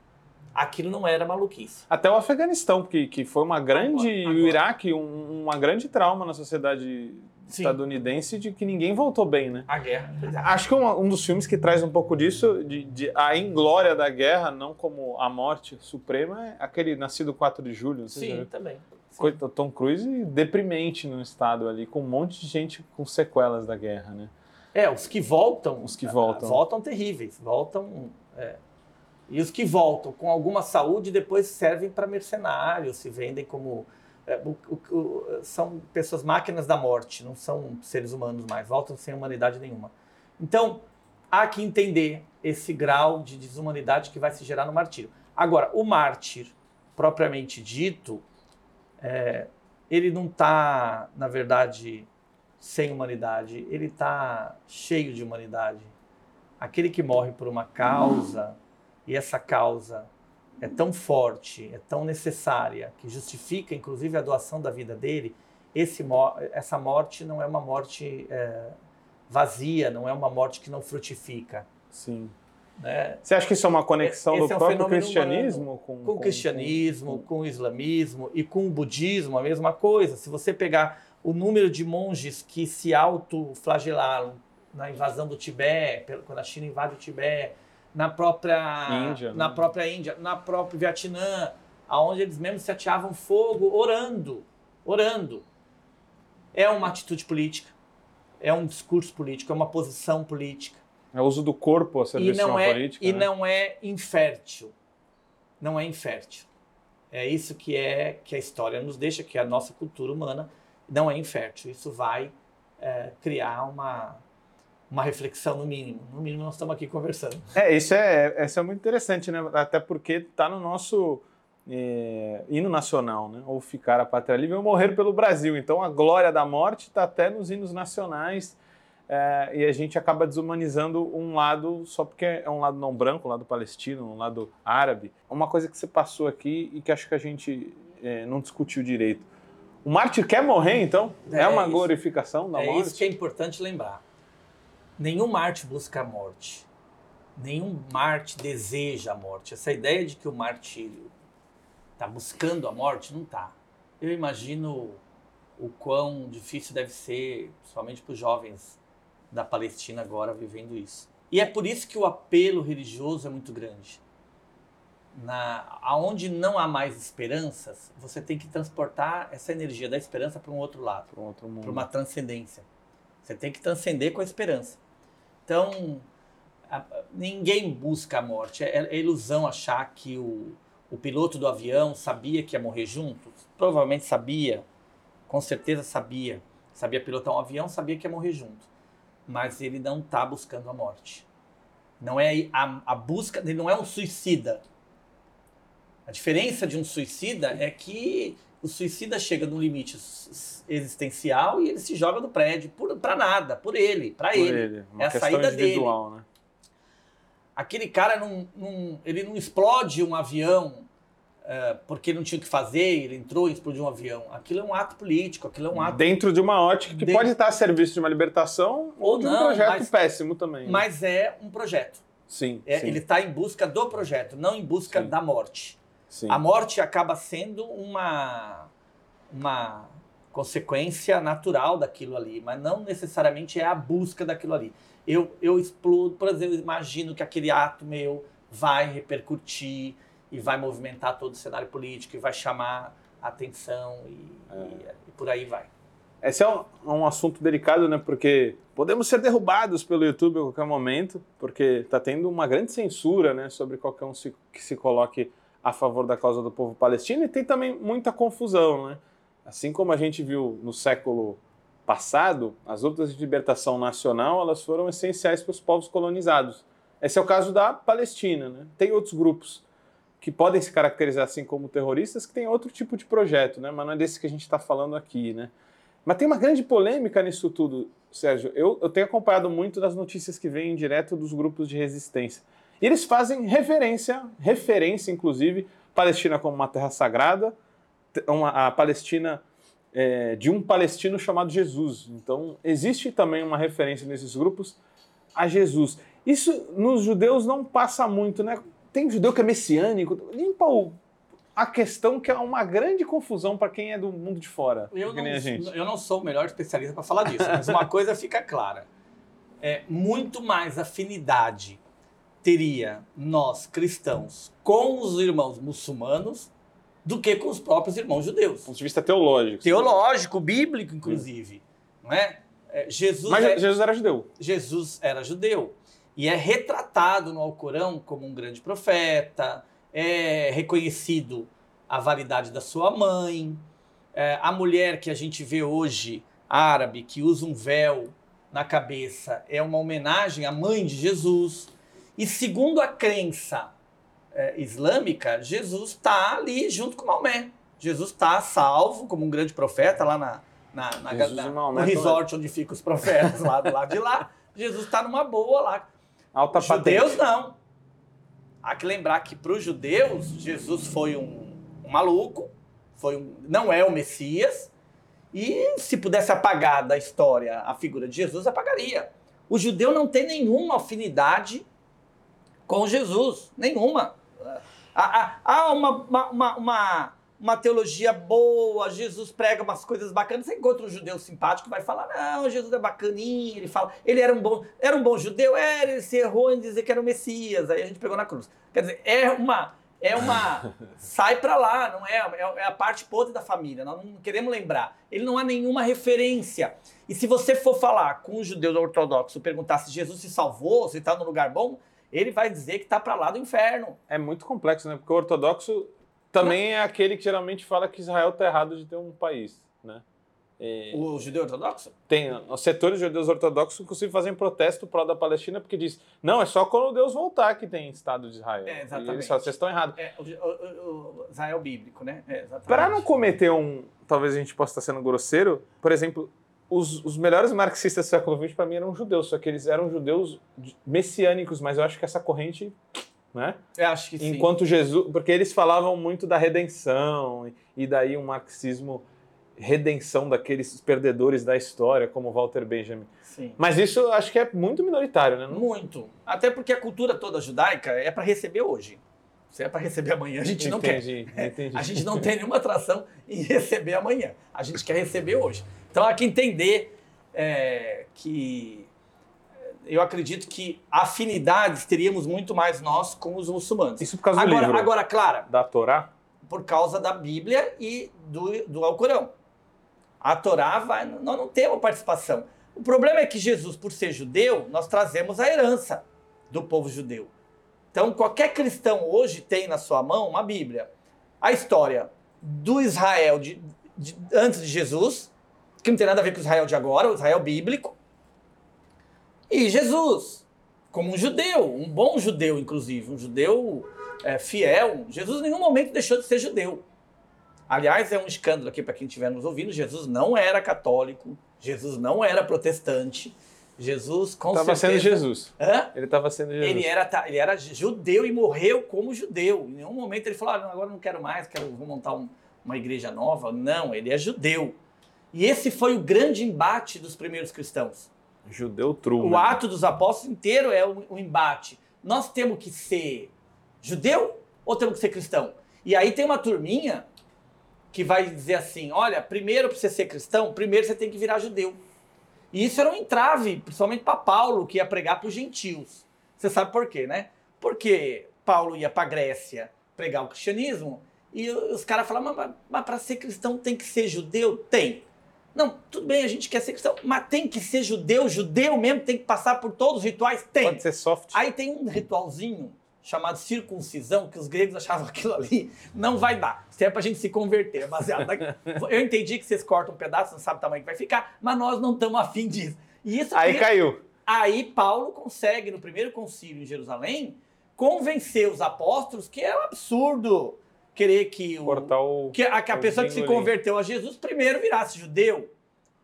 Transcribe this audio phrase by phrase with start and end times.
[0.57, 1.85] Aquilo não era maluquice.
[1.89, 4.09] Até o Afeganistão, que, que foi uma grande.
[4.09, 4.45] Agora, agora.
[4.45, 7.15] o Iraque, um, uma grande trauma na sociedade
[7.47, 7.63] Sim.
[7.63, 9.65] estadunidense de que ninguém voltou bem, né?
[9.69, 10.15] A guerra.
[10.45, 13.95] Acho que um, um, dos filmes que traz um pouco disso, de, de, a inglória
[13.95, 18.09] da guerra, não como a morte suprema, é aquele Nascido 4 de Julho.
[18.09, 18.77] Sim, também.
[19.11, 19.33] Sim.
[19.55, 24.13] Tom Cruise deprimente no estado ali, com um monte de gente com sequelas da guerra,
[24.13, 24.29] né?
[24.75, 25.83] É, os que voltam.
[25.83, 26.49] Os que voltam.
[26.51, 27.41] Voltam terríveis.
[27.43, 28.11] Voltam.
[28.37, 28.57] É.
[29.29, 33.87] E os que voltam com alguma saúde depois servem para mercenários, se vendem como
[34.27, 34.57] é, o,
[34.91, 39.91] o, são pessoas máquinas da morte, não são seres humanos mais, voltam sem humanidade nenhuma.
[40.41, 40.81] Então,
[41.31, 45.11] há que entender esse grau de desumanidade que vai se gerar no martírio.
[45.37, 46.53] Agora, o mártir,
[46.97, 48.23] propriamente dito,
[49.01, 49.47] é,
[49.91, 52.07] ele não está, na verdade,
[52.59, 55.85] sem humanidade, ele está cheio de humanidade.
[56.59, 58.57] Aquele que morre por uma causa,
[59.07, 60.07] e essa causa
[60.61, 65.35] é tão forte, é tão necessária, que justifica inclusive a doação da vida dele,
[65.75, 66.05] esse,
[66.53, 68.71] essa morte não é uma morte é,
[69.29, 71.67] vazia, não é uma morte que não frutifica.
[71.91, 72.31] Sim.
[72.81, 73.19] Né?
[73.23, 75.79] Você acha que isso é uma conexão esse do é um próprio cristianismo?
[75.87, 80.17] Com, com, o cristianismo, com, com, o islamismo e com o budismo, a mesma coisa.
[80.17, 84.35] Se você pegar o número de monges que se autoflagelaram
[84.73, 87.53] na invasão do Tibete, quando a China invade o Tibete,
[87.97, 89.55] na própria Índia, na né?
[89.55, 91.53] própria Índia, na própria Vietnã,
[91.89, 94.45] aonde eles mesmos se ateavam fogo orando,
[94.85, 95.43] orando.
[96.53, 97.73] É uma atitude política,
[98.39, 100.79] é um discurso político, é uma posição política.
[101.15, 103.03] É o uso do corpo a serviço de uma é, política.
[103.03, 103.19] E né?
[103.19, 104.71] não é infértil.
[105.59, 106.45] Não é infértil.
[107.11, 110.51] É isso que é que a história nos deixa, que a nossa cultura humana
[110.87, 111.71] não é infértil.
[111.71, 112.31] Isso vai
[112.79, 114.19] é, criar uma
[114.91, 116.01] uma reflexão no mínimo.
[116.13, 117.37] No mínimo nós estamos aqui conversando.
[117.55, 119.45] É, isso é, isso é muito interessante, né?
[119.53, 121.21] Até porque está no nosso
[121.69, 123.43] é, hino nacional, né?
[123.47, 125.57] Ou ficar a pátria livre ou morrer pelo Brasil.
[125.57, 128.57] Então a glória da morte está até nos hinos nacionais
[129.09, 133.29] é, e a gente acaba desumanizando um lado só porque é um lado não branco,
[133.29, 135.13] um lado palestino, um lado árabe.
[135.29, 137.73] Uma coisa que você passou aqui e que acho que a gente
[138.03, 139.23] é, não discutiu direito.
[139.85, 141.13] O mártir quer morrer, então?
[141.31, 141.71] É, é uma isso.
[141.71, 142.71] glorificação da morte?
[142.71, 144.03] É isso que é importante lembrar.
[144.99, 146.67] Nenhum Marte busca a morte.
[147.37, 149.53] Nenhum Marte deseja a morte.
[149.53, 151.11] Essa ideia de que o martírio
[151.93, 153.53] está buscando a morte, não está.
[154.01, 154.95] Eu imagino
[155.59, 158.79] o quão difícil deve ser, principalmente para os jovens
[159.31, 161.11] da Palestina agora vivendo isso.
[161.31, 164.01] E é por isso que o apelo religioso é muito grande.
[165.23, 170.53] Na, aonde não há mais esperanças, você tem que transportar essa energia da esperança para
[170.53, 172.63] um outro lado, para um outro mundo, para uma transcendência.
[173.23, 174.79] Você tem que transcender com a esperança.
[175.47, 176.01] Então,
[176.69, 178.65] a, ninguém busca a morte.
[178.65, 180.57] É, é, ilusão achar que o,
[180.91, 183.33] o piloto do avião sabia que ia morrer junto.
[183.57, 184.65] Provavelmente sabia,
[185.29, 186.43] com certeza sabia.
[186.75, 188.67] Sabia pilotar um avião, sabia que ia morrer junto.
[189.27, 191.25] Mas ele não está buscando a morte.
[192.01, 194.61] Não é a, a busca, ele não é um suicida.
[196.09, 199.97] A diferença de um suicida é que o suicida chega no limite
[200.69, 204.59] existencial e ele se joga do prédio para nada, por ele, para ele.
[204.59, 204.85] ele.
[204.99, 205.81] é a saída dele.
[205.81, 206.25] Né?
[207.55, 210.87] Aquele cara não, não, ele não explode um avião
[211.47, 214.25] uh, porque não tinha o que fazer, ele entrou e explodiu um avião.
[214.33, 215.97] Aquilo é um ato político, aquilo é um ato.
[215.97, 219.37] Dentro de uma ótica que pode estar a serviço de uma libertação ou, de um
[219.37, 220.69] projeto mas, péssimo também.
[220.69, 222.01] Mas é um projeto.
[222.27, 222.63] Sim.
[222.67, 222.89] É, sim.
[222.89, 225.09] Ele está em busca do projeto, não em busca sim.
[225.09, 225.79] da morte.
[226.09, 226.29] Sim.
[226.31, 228.69] A morte acaba sendo uma,
[229.33, 229.89] uma
[230.33, 234.73] consequência natural daquilo ali, mas não necessariamente é a busca daquilo ali.
[235.07, 239.95] eu, eu explodo, por exemplo, imagino que aquele ato meu vai repercutir
[240.31, 244.57] e vai movimentar todo o cenário político e vai chamar atenção e, é.
[244.57, 245.67] e, e por aí vai.
[246.23, 247.99] Esse é um, um, assunto delicado, né?
[247.99, 253.35] Porque podemos ser derrubados pelo YouTube a qualquer momento, porque está tendo uma grande censura,
[253.35, 253.49] né?
[253.49, 255.31] Sobre qualquer um se, que se coloque
[255.67, 258.99] a favor da causa do povo palestino e tem também muita confusão, né?
[259.45, 261.37] Assim como a gente viu no século
[261.85, 266.65] passado, as lutas de libertação nacional elas foram essenciais para os povos colonizados.
[267.03, 268.65] Esse é o caso da Palestina, né?
[268.79, 269.65] Tem outros grupos
[270.21, 273.73] que podem se caracterizar assim como terroristas que têm outro tipo de projeto, né?
[273.73, 275.51] Mas não é desse que a gente está falando aqui, né?
[276.05, 278.53] Mas tem uma grande polêmica nisso tudo, Sérgio.
[278.55, 282.45] Eu, eu tenho acompanhado muito das notícias que vêm direto dos grupos de resistência.
[282.81, 287.55] E eles fazem referência, referência inclusive, Palestina como uma terra sagrada,
[288.29, 289.43] uma, a Palestina
[289.93, 292.09] é, de um palestino chamado Jesus.
[292.11, 294.77] Então, existe também uma referência nesses grupos
[295.35, 295.99] a Jesus.
[296.25, 298.59] Isso nos judeus não passa muito, né?
[298.93, 300.19] Tem judeu que é messiânico.
[300.33, 300.93] Limpa o
[301.57, 304.91] a questão que é uma grande confusão para quem é do mundo de fora.
[304.95, 308.43] Eu não, eu não sou o melhor especialista para falar disso, mas uma coisa fica
[308.43, 308.87] clara.
[309.63, 311.81] É muito mais afinidade
[312.47, 316.49] teria nós cristãos com os irmãos muçulmanos
[317.05, 318.61] do que com os próprios irmãos judeus.
[318.61, 319.65] Do ponto de vista teológico.
[319.65, 321.61] Teológico, bíblico, inclusive.
[322.05, 322.39] Não é?
[322.71, 324.31] é Jesus Mas é, Jesus era judeu.
[324.39, 325.75] Jesus era judeu.
[326.17, 331.49] E é retratado no Alcorão como um grande profeta, é reconhecido
[331.89, 333.59] a validade da sua mãe.
[334.15, 338.15] É, a mulher que a gente vê hoje, árabe, que usa um véu
[338.53, 341.75] na cabeça, é uma homenagem à mãe de Jesus.
[342.17, 343.71] E segundo a crença
[344.33, 347.51] é, islâmica, Jesus está ali junto com Maomé.
[347.79, 350.41] Jesus está salvo como um grande profeta lá na,
[350.73, 354.31] na, na, na no resort onde ficam os profetas lá do lado de lá.
[354.55, 355.89] Jesus está numa boa lá.
[356.33, 357.55] Alta Judeus não.
[358.63, 361.47] Há que lembrar que para os judeus, Jesus foi um,
[361.85, 362.51] um maluco,
[362.97, 364.71] foi um, não é o Messias,
[365.33, 369.11] e se pudesse apagar da história a figura de Jesus, apagaria.
[369.49, 371.65] O judeu não tem nenhuma afinidade
[372.67, 374.15] com Jesus, nenhuma.
[374.95, 380.87] Há, há uma, uma, uma, uma, teologia boa, Jesus prega umas coisas bacanas, você encontra
[380.87, 384.65] um judeu simpático vai falar, não, Jesus é bacaninho, ele fala, ele era um bom,
[384.81, 387.83] era um bom judeu, é, ele se errou em dizer que era o Messias, aí
[387.83, 388.49] a gente pegou na cruz.
[388.73, 393.05] Quer dizer, é uma, é uma, sai para lá, não é, é, é, a parte
[393.05, 394.99] podre da família, nós não queremos lembrar.
[395.13, 396.75] Ele não há nenhuma referência.
[397.07, 400.99] E se você for falar com um judeu ortodoxo, perguntar se Jesus se salvou, se
[400.99, 401.79] está no lugar bom,
[402.13, 403.97] ele vai dizer que está para lá do inferno.
[404.09, 404.97] É muito complexo, né?
[404.97, 405.87] Porque o ortodoxo
[406.33, 410.03] também é aquele que geralmente fala que Israel está errado de ter um país, né?
[410.59, 411.93] E o judeu ortodoxo?
[412.09, 412.33] Tem.
[412.49, 416.65] Os setores judeus ortodoxos, inclusive, fazem protesto pró da Palestina porque diz: não, é só
[416.65, 418.67] quando Deus voltar que tem Estado de Israel.
[418.67, 419.11] É, exatamente.
[419.11, 419.99] E eles falam, vocês estão errados.
[419.99, 422.25] É, o, o, o, Israel bíblico, né?
[422.27, 423.85] É, Para não cometer um.
[424.07, 426.31] Talvez a gente possa estar sendo grosseiro, por exemplo,
[426.69, 429.91] os, os melhores marxistas do século XX, para mim, eram judeus, só que eles eram
[429.91, 430.41] judeus
[430.87, 432.73] messiânicos, mas eu acho que essa corrente.
[433.33, 433.55] Né?
[433.77, 434.67] Eu acho que Enquanto sim.
[434.67, 435.11] Jesus.
[435.13, 439.05] Porque eles falavam muito da redenção, e daí um marxismo
[439.59, 443.07] redenção daqueles perdedores da história, como Walter Benjamin.
[443.23, 443.55] Sim.
[443.57, 445.47] Mas isso eu acho que é muito minoritário, né?
[445.47, 446.09] Muito.
[446.27, 448.99] Até porque a cultura toda judaica é para receber hoje.
[449.57, 451.47] Se é para receber amanhã, a gente não entendi, quer.
[451.47, 451.79] Entendi.
[451.79, 454.33] A gente não tem nenhuma atração em receber amanhã.
[454.53, 455.65] A gente quer receber hoje.
[455.91, 456.95] Então há que entender
[457.33, 458.87] é, que
[459.55, 463.99] é, eu acredito que afinidades teríamos muito mais nós com os muçulmanos.
[463.99, 464.79] Isso por causa agora, do livro.
[464.79, 465.47] Agora, Clara.
[465.49, 466.13] Da Torá?
[466.51, 469.31] Por causa da Bíblia e do, do Alcorão.
[470.21, 472.45] A Torá vai, nós não temos participação.
[472.75, 476.05] O problema é que Jesus, por ser judeu, nós trazemos a herança
[476.51, 477.27] do povo judeu.
[477.97, 480.91] Então, qualquer cristão hoje tem na sua mão uma Bíblia.
[481.41, 482.11] A história
[482.43, 483.59] do Israel de,
[483.97, 485.33] de, antes de Jesus,
[485.83, 487.97] que não tem nada a ver com o Israel de agora, o Israel bíblico.
[489.51, 490.47] E Jesus,
[490.93, 493.89] como um judeu, um bom judeu, inclusive, um judeu
[494.23, 495.07] é, fiel.
[495.09, 496.85] Jesus em nenhum momento deixou de ser judeu.
[497.67, 501.97] Aliás, é um escândalo aqui para quem estiver nos ouvindo: Jesus não era católico, Jesus
[501.97, 503.35] não era protestante.
[503.79, 505.03] Jesus, com tava certeza...
[505.03, 505.55] sendo Jesus.
[505.61, 505.91] Hã?
[505.95, 506.71] Ele estava sendo Jesus.
[506.71, 509.67] Ele era, ele era judeu e morreu como judeu.
[509.69, 512.29] Em nenhum momento ele falou: ah, agora não quero mais, quero vou montar um,
[512.65, 513.53] uma igreja nova.
[513.53, 514.75] Não, ele é judeu.
[515.33, 518.11] E esse foi o grande embate dos primeiros cristãos.
[518.51, 519.21] Judeu true.
[519.21, 521.79] O ato dos apóstolos inteiro é o, o embate.
[522.03, 523.31] Nós temos que ser
[523.83, 525.53] judeu ou temos que ser cristão?
[525.85, 527.05] E aí tem uma turminha
[527.93, 531.39] que vai dizer assim: olha, primeiro para você ser cristão, primeiro você tem que virar
[531.39, 531.75] judeu.
[532.57, 536.07] E isso era um entrave, principalmente para Paulo, que ia pregar para os gentios.
[536.39, 537.29] Você sabe por quê, né?
[537.61, 541.03] Porque Paulo ia para a Grécia pregar o cristianismo
[541.35, 544.57] e os caras falavam, mas, mas para ser cristão tem que ser judeu?
[544.57, 545.03] Tem.
[545.55, 549.03] Não, tudo bem, a gente quer ser cristão, mas tem que ser judeu, judeu mesmo,
[549.03, 550.43] tem que passar por todos os rituais?
[550.51, 550.65] Tem.
[550.65, 551.29] Pode ser soft.
[551.35, 552.73] Aí tem um ritualzinho
[553.07, 556.67] chamado circuncisão, que os gregos achavam aquilo ali não vai dar.
[556.69, 558.35] Isso é pra gente se converter, é baseado na...
[558.91, 561.57] Eu entendi que vocês cortam um pedaço, não sabe o tamanho que vai ficar, mas
[561.57, 562.77] nós não estamos afim disso.
[563.05, 564.01] E isso Aí caiu.
[564.27, 567.37] Aí Paulo consegue, no primeiro concílio em Jerusalém,
[567.77, 570.59] convencer os apóstolos que é um absurdo
[570.93, 574.61] querer que, o, o que a, que a pessoa que se converteu a Jesus primeiro
[574.61, 575.49] virasse judeu.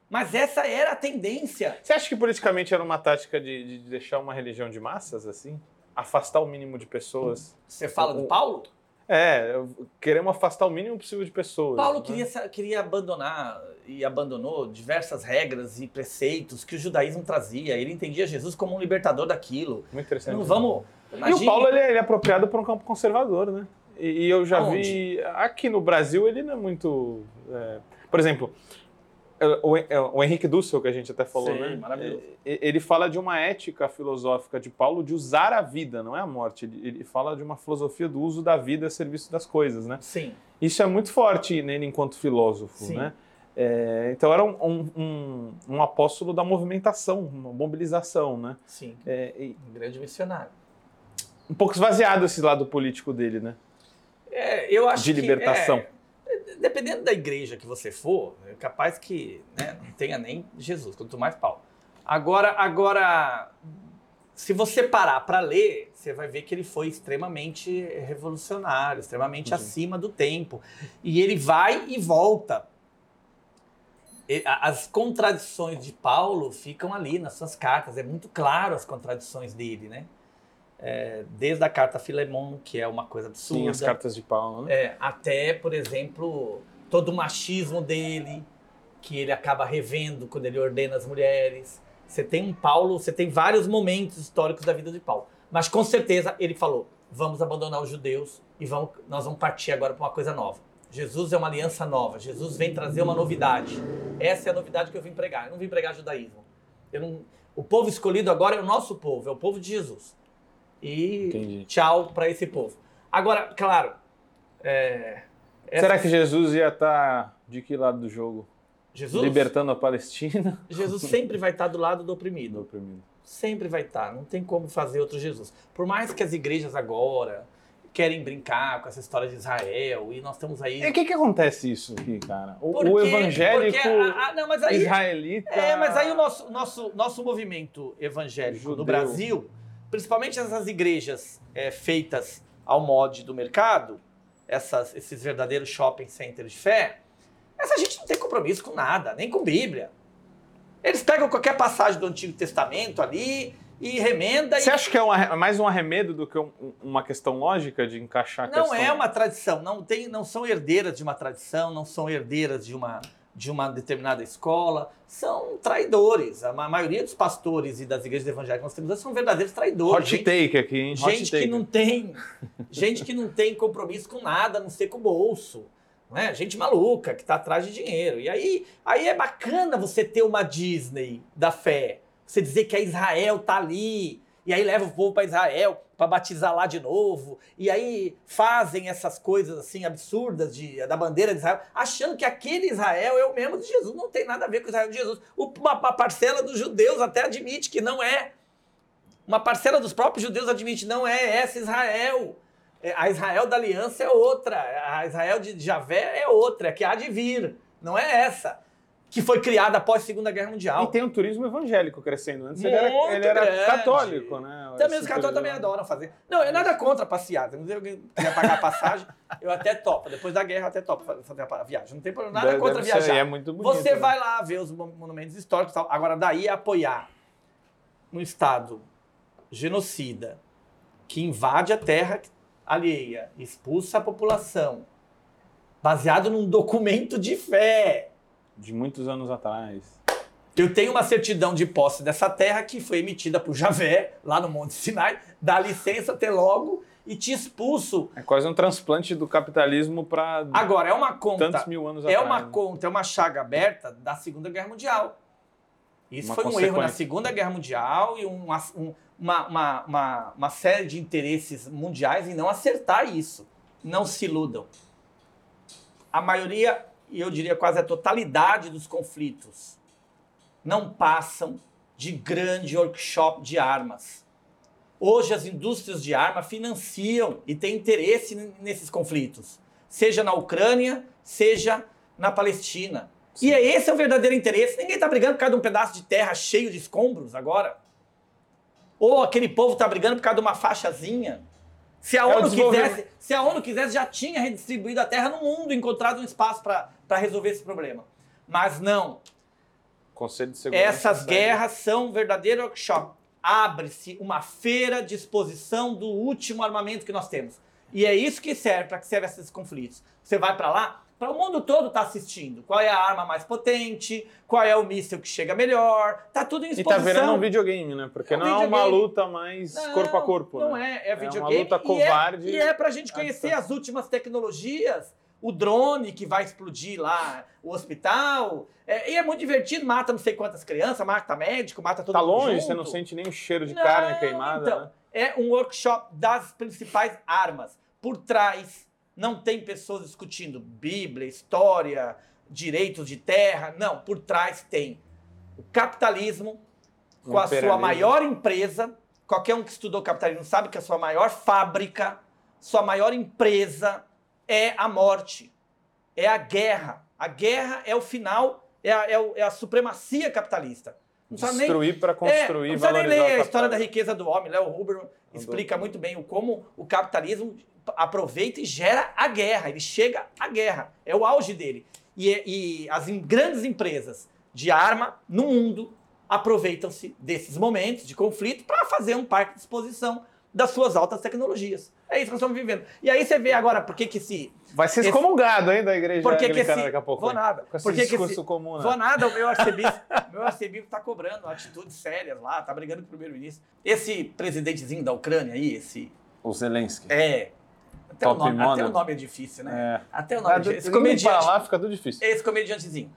[0.09, 1.79] Mas essa era a tendência.
[1.83, 5.59] Você acha que politicamente era uma tática de, de deixar uma religião de massas assim?
[5.95, 7.57] Afastar o mínimo de pessoas.
[7.67, 8.63] Você fala do Paulo?
[9.09, 9.61] É,
[10.01, 11.77] queremos afastar o mínimo possível de pessoas.
[11.77, 12.05] Paulo né?
[12.05, 17.77] queria, queria abandonar e abandonou diversas regras e preceitos que o judaísmo trazia.
[17.77, 19.85] Ele entendia Jesus como um libertador daquilo.
[19.93, 20.37] Muito interessante.
[20.37, 20.85] Não vamos.
[21.13, 21.41] Imagine...
[21.41, 23.67] E o Paulo ele é, ele é apropriado para um campo conservador, né?
[23.99, 24.83] E, e eu já Aonde?
[24.83, 25.21] vi.
[25.35, 27.23] Aqui no Brasil ele não é muito.
[27.51, 27.81] É...
[28.11, 28.53] Por exemplo,
[29.63, 31.77] o, Henrique Dussel, que a gente até falou, Sim, né?
[31.77, 32.23] Maravilhoso.
[32.45, 36.27] Ele fala de uma ética filosófica de Paulo de usar a vida, não é a
[36.27, 36.65] morte.
[36.65, 39.99] Ele, fala de uma filosofia do uso da vida a serviço das coisas, né?
[40.01, 40.33] Sim.
[40.61, 42.97] Isso é muito forte nele enquanto filósofo, Sim.
[42.97, 43.13] né?
[43.55, 48.57] É, então era um, um, um, apóstolo da movimentação, uma mobilização, né?
[48.67, 48.97] Sim.
[49.07, 50.51] É, e, um grande missionário.
[51.51, 53.55] Um pouco esvaziado esse lado político dele, né?
[54.31, 55.81] É, eu acho de libertação.
[55.81, 55.91] Que, é,
[56.63, 61.19] dependendo da igreja que você for, é capaz que né, não tenha nem Jesus, quanto
[61.19, 61.61] mais Paulo.
[62.05, 63.51] Agora, agora,
[64.35, 69.99] se você parar para ler, você vai ver que ele foi extremamente revolucionário, extremamente acima
[69.99, 70.61] do tempo.
[71.03, 72.67] E ele vai e volta.
[74.45, 77.99] As contradições de Paulo ficam ali nas suas cartas.
[77.99, 80.07] É muito claro as contradições dele, né?
[80.85, 83.63] É, desde a carta a Filemon, que é uma coisa absurda.
[83.63, 84.75] Sim, as cartas de Paulo, né?
[84.75, 88.45] É, até, por exemplo, todo o machismo dele,
[89.01, 91.81] que ele acaba revendo quando ele ordena as mulheres.
[92.07, 95.27] Você tem um Paulo, você tem vários momentos históricos da vida de Paulo.
[95.51, 99.95] Mas com certeza ele falou: vamos abandonar os judeus e vamos, nós vamos partir agora
[99.95, 100.61] para uma coisa nova.
[100.91, 102.19] Jesus é uma aliança nova.
[102.19, 103.77] Jesus vem trazer uma novidade.
[104.21, 105.47] Essa é a novidade que eu vim pregar.
[105.47, 106.45] Eu não vim pregar judaísmo.
[106.93, 107.21] Não,
[107.57, 110.15] o povo escolhido agora é o nosso povo, é o povo de Jesus.
[110.83, 111.65] E Entendi.
[111.67, 112.77] tchau para esse povo.
[113.11, 113.93] Agora, claro.
[114.65, 115.23] É,
[115.69, 115.87] essa...
[115.87, 118.49] Será que Jesus ia estar tá de que lado do jogo?
[118.93, 119.23] Jesus?
[119.23, 120.61] Libertando a Palestina?
[120.69, 122.55] Jesus sempre vai estar tá do lado do oprimido.
[122.55, 123.03] Do oprimido.
[123.23, 124.09] Sempre vai estar.
[124.09, 124.13] Tá.
[124.13, 125.53] Não tem como fazer outro Jesus.
[125.73, 127.47] Por mais que as igrejas agora
[127.93, 130.83] querem brincar com essa história de Israel e nós estamos aí.
[130.83, 132.57] E o que, que acontece isso aqui, cara?
[132.61, 135.51] O, porque, o evangélico a, a, não, aí, israelita.
[135.51, 138.77] É, mas aí o nosso, nosso, nosso movimento evangélico Judeu.
[138.77, 139.49] do Brasil
[139.93, 144.01] principalmente essas igrejas é, feitas ao mod do mercado,
[144.49, 147.01] essas, esses verdadeiros shopping centers de fé,
[147.59, 149.91] essa gente não tem compromisso com nada, nem com Bíblia.
[150.83, 154.59] Eles pegam qualquer passagem do Antigo Testamento ali e remenda.
[154.59, 154.73] Você e...
[154.73, 156.51] acha que é uma, mais um arremedo do que um,
[156.83, 158.75] uma questão lógica de encaixar Não questão?
[158.75, 162.75] é uma tradição, não, tem, não são herdeiras de uma tradição, não são herdeiras de
[162.75, 163.03] uma
[163.35, 166.45] de uma determinada escola, são traidores.
[166.45, 170.07] A maioria dos pastores e das igrejas evangélicas que nós temos são verdadeiros traidores.
[170.07, 170.93] Hot gente, take aqui, hein?
[170.93, 171.45] Hot gente take.
[171.45, 172.15] que não tem,
[172.71, 175.65] gente que não tem compromisso com nada, a não ser com o bolso.
[176.11, 176.35] Né?
[176.35, 178.21] Gente maluca que está atrás de dinheiro.
[178.21, 182.01] E aí, aí é bacana você ter uma Disney da fé.
[182.27, 186.09] Você dizer que a Israel tá ali, e aí leva o povo para Israel para
[186.09, 191.39] batizar lá de novo, e aí fazem essas coisas assim absurdas de, da bandeira de
[191.39, 193.95] Israel, achando que aquele Israel é o mesmo de Jesus.
[193.95, 195.21] Não tem nada a ver com o Israel de Jesus.
[195.37, 198.33] Uma, uma parcela dos judeus até admite que não é.
[199.29, 202.37] Uma parcela dos próprios judeus admite não é essa Israel.
[202.83, 206.97] É, a Israel da aliança é outra, a Israel de Javé é outra, que há
[206.97, 208.61] de vir, não é essa
[209.13, 210.85] que foi criada após a Segunda Guerra Mundial.
[210.85, 212.47] E tem um turismo evangélico crescendo.
[212.47, 214.73] Antes ele era, ele era, católico, né?
[214.79, 216.15] Também os católicos também adoram fazer.
[216.31, 217.51] Não, é nada contra passear.
[217.51, 219.07] Se alguém quiser pagar passagem,
[219.43, 220.09] eu até topo.
[220.09, 221.95] Depois da guerra, eu até topo fazer a viagem.
[221.95, 223.15] Não tem problema, nada contra viajar.
[223.15, 223.97] É muito bonito, Você né?
[223.97, 225.87] vai lá ver os monumentos históricos e tal.
[225.91, 227.11] Agora, daí é apoiar
[228.11, 228.81] um Estado
[229.51, 230.39] genocida
[231.07, 232.23] que invade a terra
[232.65, 234.87] alheia, expulsa a população,
[235.83, 238.12] baseado num documento de fé
[238.57, 239.83] de muitos anos atrás.
[240.57, 244.49] Eu tenho uma certidão de posse dessa terra que foi emitida por Javé, lá no
[244.49, 248.11] Monte Sinai, dá licença até logo e te expulso.
[248.15, 251.51] É quase um transplante do capitalismo para Agora, é uma conta.
[251.51, 252.23] Tantos mil anos é atrás.
[252.23, 255.19] É uma conta, é uma chaga aberta da Segunda Guerra Mundial.
[256.11, 260.51] Isso uma foi um erro na Segunda Guerra Mundial e um, uma, uma, uma, uma
[260.51, 263.49] série de interesses mundiais em não acertar isso.
[263.83, 264.67] Não se iludam.
[266.13, 269.79] A maioria, e eu diria quase a totalidade dos conflitos,
[270.65, 271.61] não passam
[271.97, 274.25] de grande workshop de armas.
[274.99, 281.85] Hoje as indústrias de arma financiam e têm interesse nesses conflitos, seja na Ucrânia, seja
[282.17, 283.11] na Palestina.
[283.35, 283.49] Sim.
[283.49, 284.79] E é esse é o verdadeiro interesse.
[284.79, 287.77] Ninguém está brigando por causa de um pedaço de terra cheio de escombros agora.
[288.99, 291.43] Ou aquele povo está brigando por causa de uma faixazinha.
[292.03, 295.39] Se a, é ONU quisesse, se a ONU quisesse, já tinha redistribuído a terra no
[295.39, 298.05] mundo, encontrado um espaço para resolver esse problema.
[298.47, 299.21] Mas não.
[300.13, 300.85] Conselho de Segurança.
[300.85, 303.17] Essas guerras são um verdadeiro workshop.
[303.41, 307.55] Abre-se uma feira de exposição do último armamento que nós temos.
[307.93, 310.03] E é isso que serve, para que serve esses conflitos.
[310.23, 312.65] Você vai para lá, para o mundo todo estar tá assistindo.
[312.65, 316.67] Qual é a arma mais potente, qual é o míssil que chega melhor, tá tudo
[316.67, 316.95] em exposição.
[316.95, 318.11] E tá virando um videogame, né?
[318.13, 318.75] Porque é um não videogame.
[318.75, 321.01] é uma luta mais não, corpo a corpo, Não né?
[321.05, 321.55] é, é videogame.
[321.55, 322.49] É uma luta covarde.
[322.49, 327.01] E é, e é pra gente conhecer as últimas tecnologias, o drone que vai explodir
[327.01, 328.67] lá o hospital.
[328.85, 332.19] É, e é muito divertido, mata não sei quantas crianças, mata médico, mata todo tá
[332.19, 332.31] mundo.
[332.31, 332.67] Tá longe, junto.
[332.67, 334.67] você não sente nem o cheiro de não, carne queimada.
[334.69, 334.91] Então, né?
[335.13, 337.79] é um workshop das principais armas.
[338.01, 338.91] Por trás
[339.23, 342.17] não tem pessoas discutindo Bíblia, história,
[342.51, 343.73] direitos de terra.
[343.79, 345.01] Não, por trás tem
[345.57, 346.61] o capitalismo
[347.23, 348.99] com a sua maior empresa.
[349.25, 352.19] Qualquer um que estudou capitalismo sabe que a sua maior fábrica,
[352.59, 354.05] sua maior empresa
[354.49, 355.55] é a morte,
[356.17, 357.07] é a guerra.
[357.17, 360.97] A guerra é o final, é a, é, é a supremacia capitalista.
[361.31, 364.51] Destruir para construir, é, Não precisa nem ler a história da riqueza do homem.
[364.51, 365.01] Léo Huber
[365.33, 367.57] explica muito bem o como o capitalismo
[367.97, 369.69] aproveita e gera a guerra.
[369.69, 370.93] Ele chega à guerra.
[371.05, 371.87] É o auge dele.
[372.17, 372.43] E,
[372.85, 375.95] e as grandes empresas de arma no mundo
[376.29, 381.93] aproveitam-se desses momentos de conflito para fazer um parque de exposição das suas altas tecnologias.
[382.11, 382.85] É isso que nós estamos vivendo.
[383.03, 384.53] E aí você vê agora por que que se...
[384.75, 387.23] Vai ser excomungado esse, hein, da igreja por que que esse, daqui a pouco.
[387.23, 387.65] Vou nada.
[387.71, 388.83] Com esse discurso esse, comum, né?
[388.83, 393.07] Vou nada, o meu arcebispo, meu arcebispo está cobrando atitudes sérias lá, está brigando com
[393.07, 393.65] o primeiro-ministro.
[393.83, 396.13] Esse presidentezinho da Ucrânia aí, esse...
[396.43, 397.07] O Zelensky.
[397.09, 397.53] É,
[398.27, 400.01] até, o nome, até o nome é difícil, né?
[400.01, 400.01] É.
[400.13, 400.79] Até o nome é difícil.
[400.79, 402.27] Esse comediante, lá fica tudo difícil.
[402.27, 403.11] Esse comediantezinho.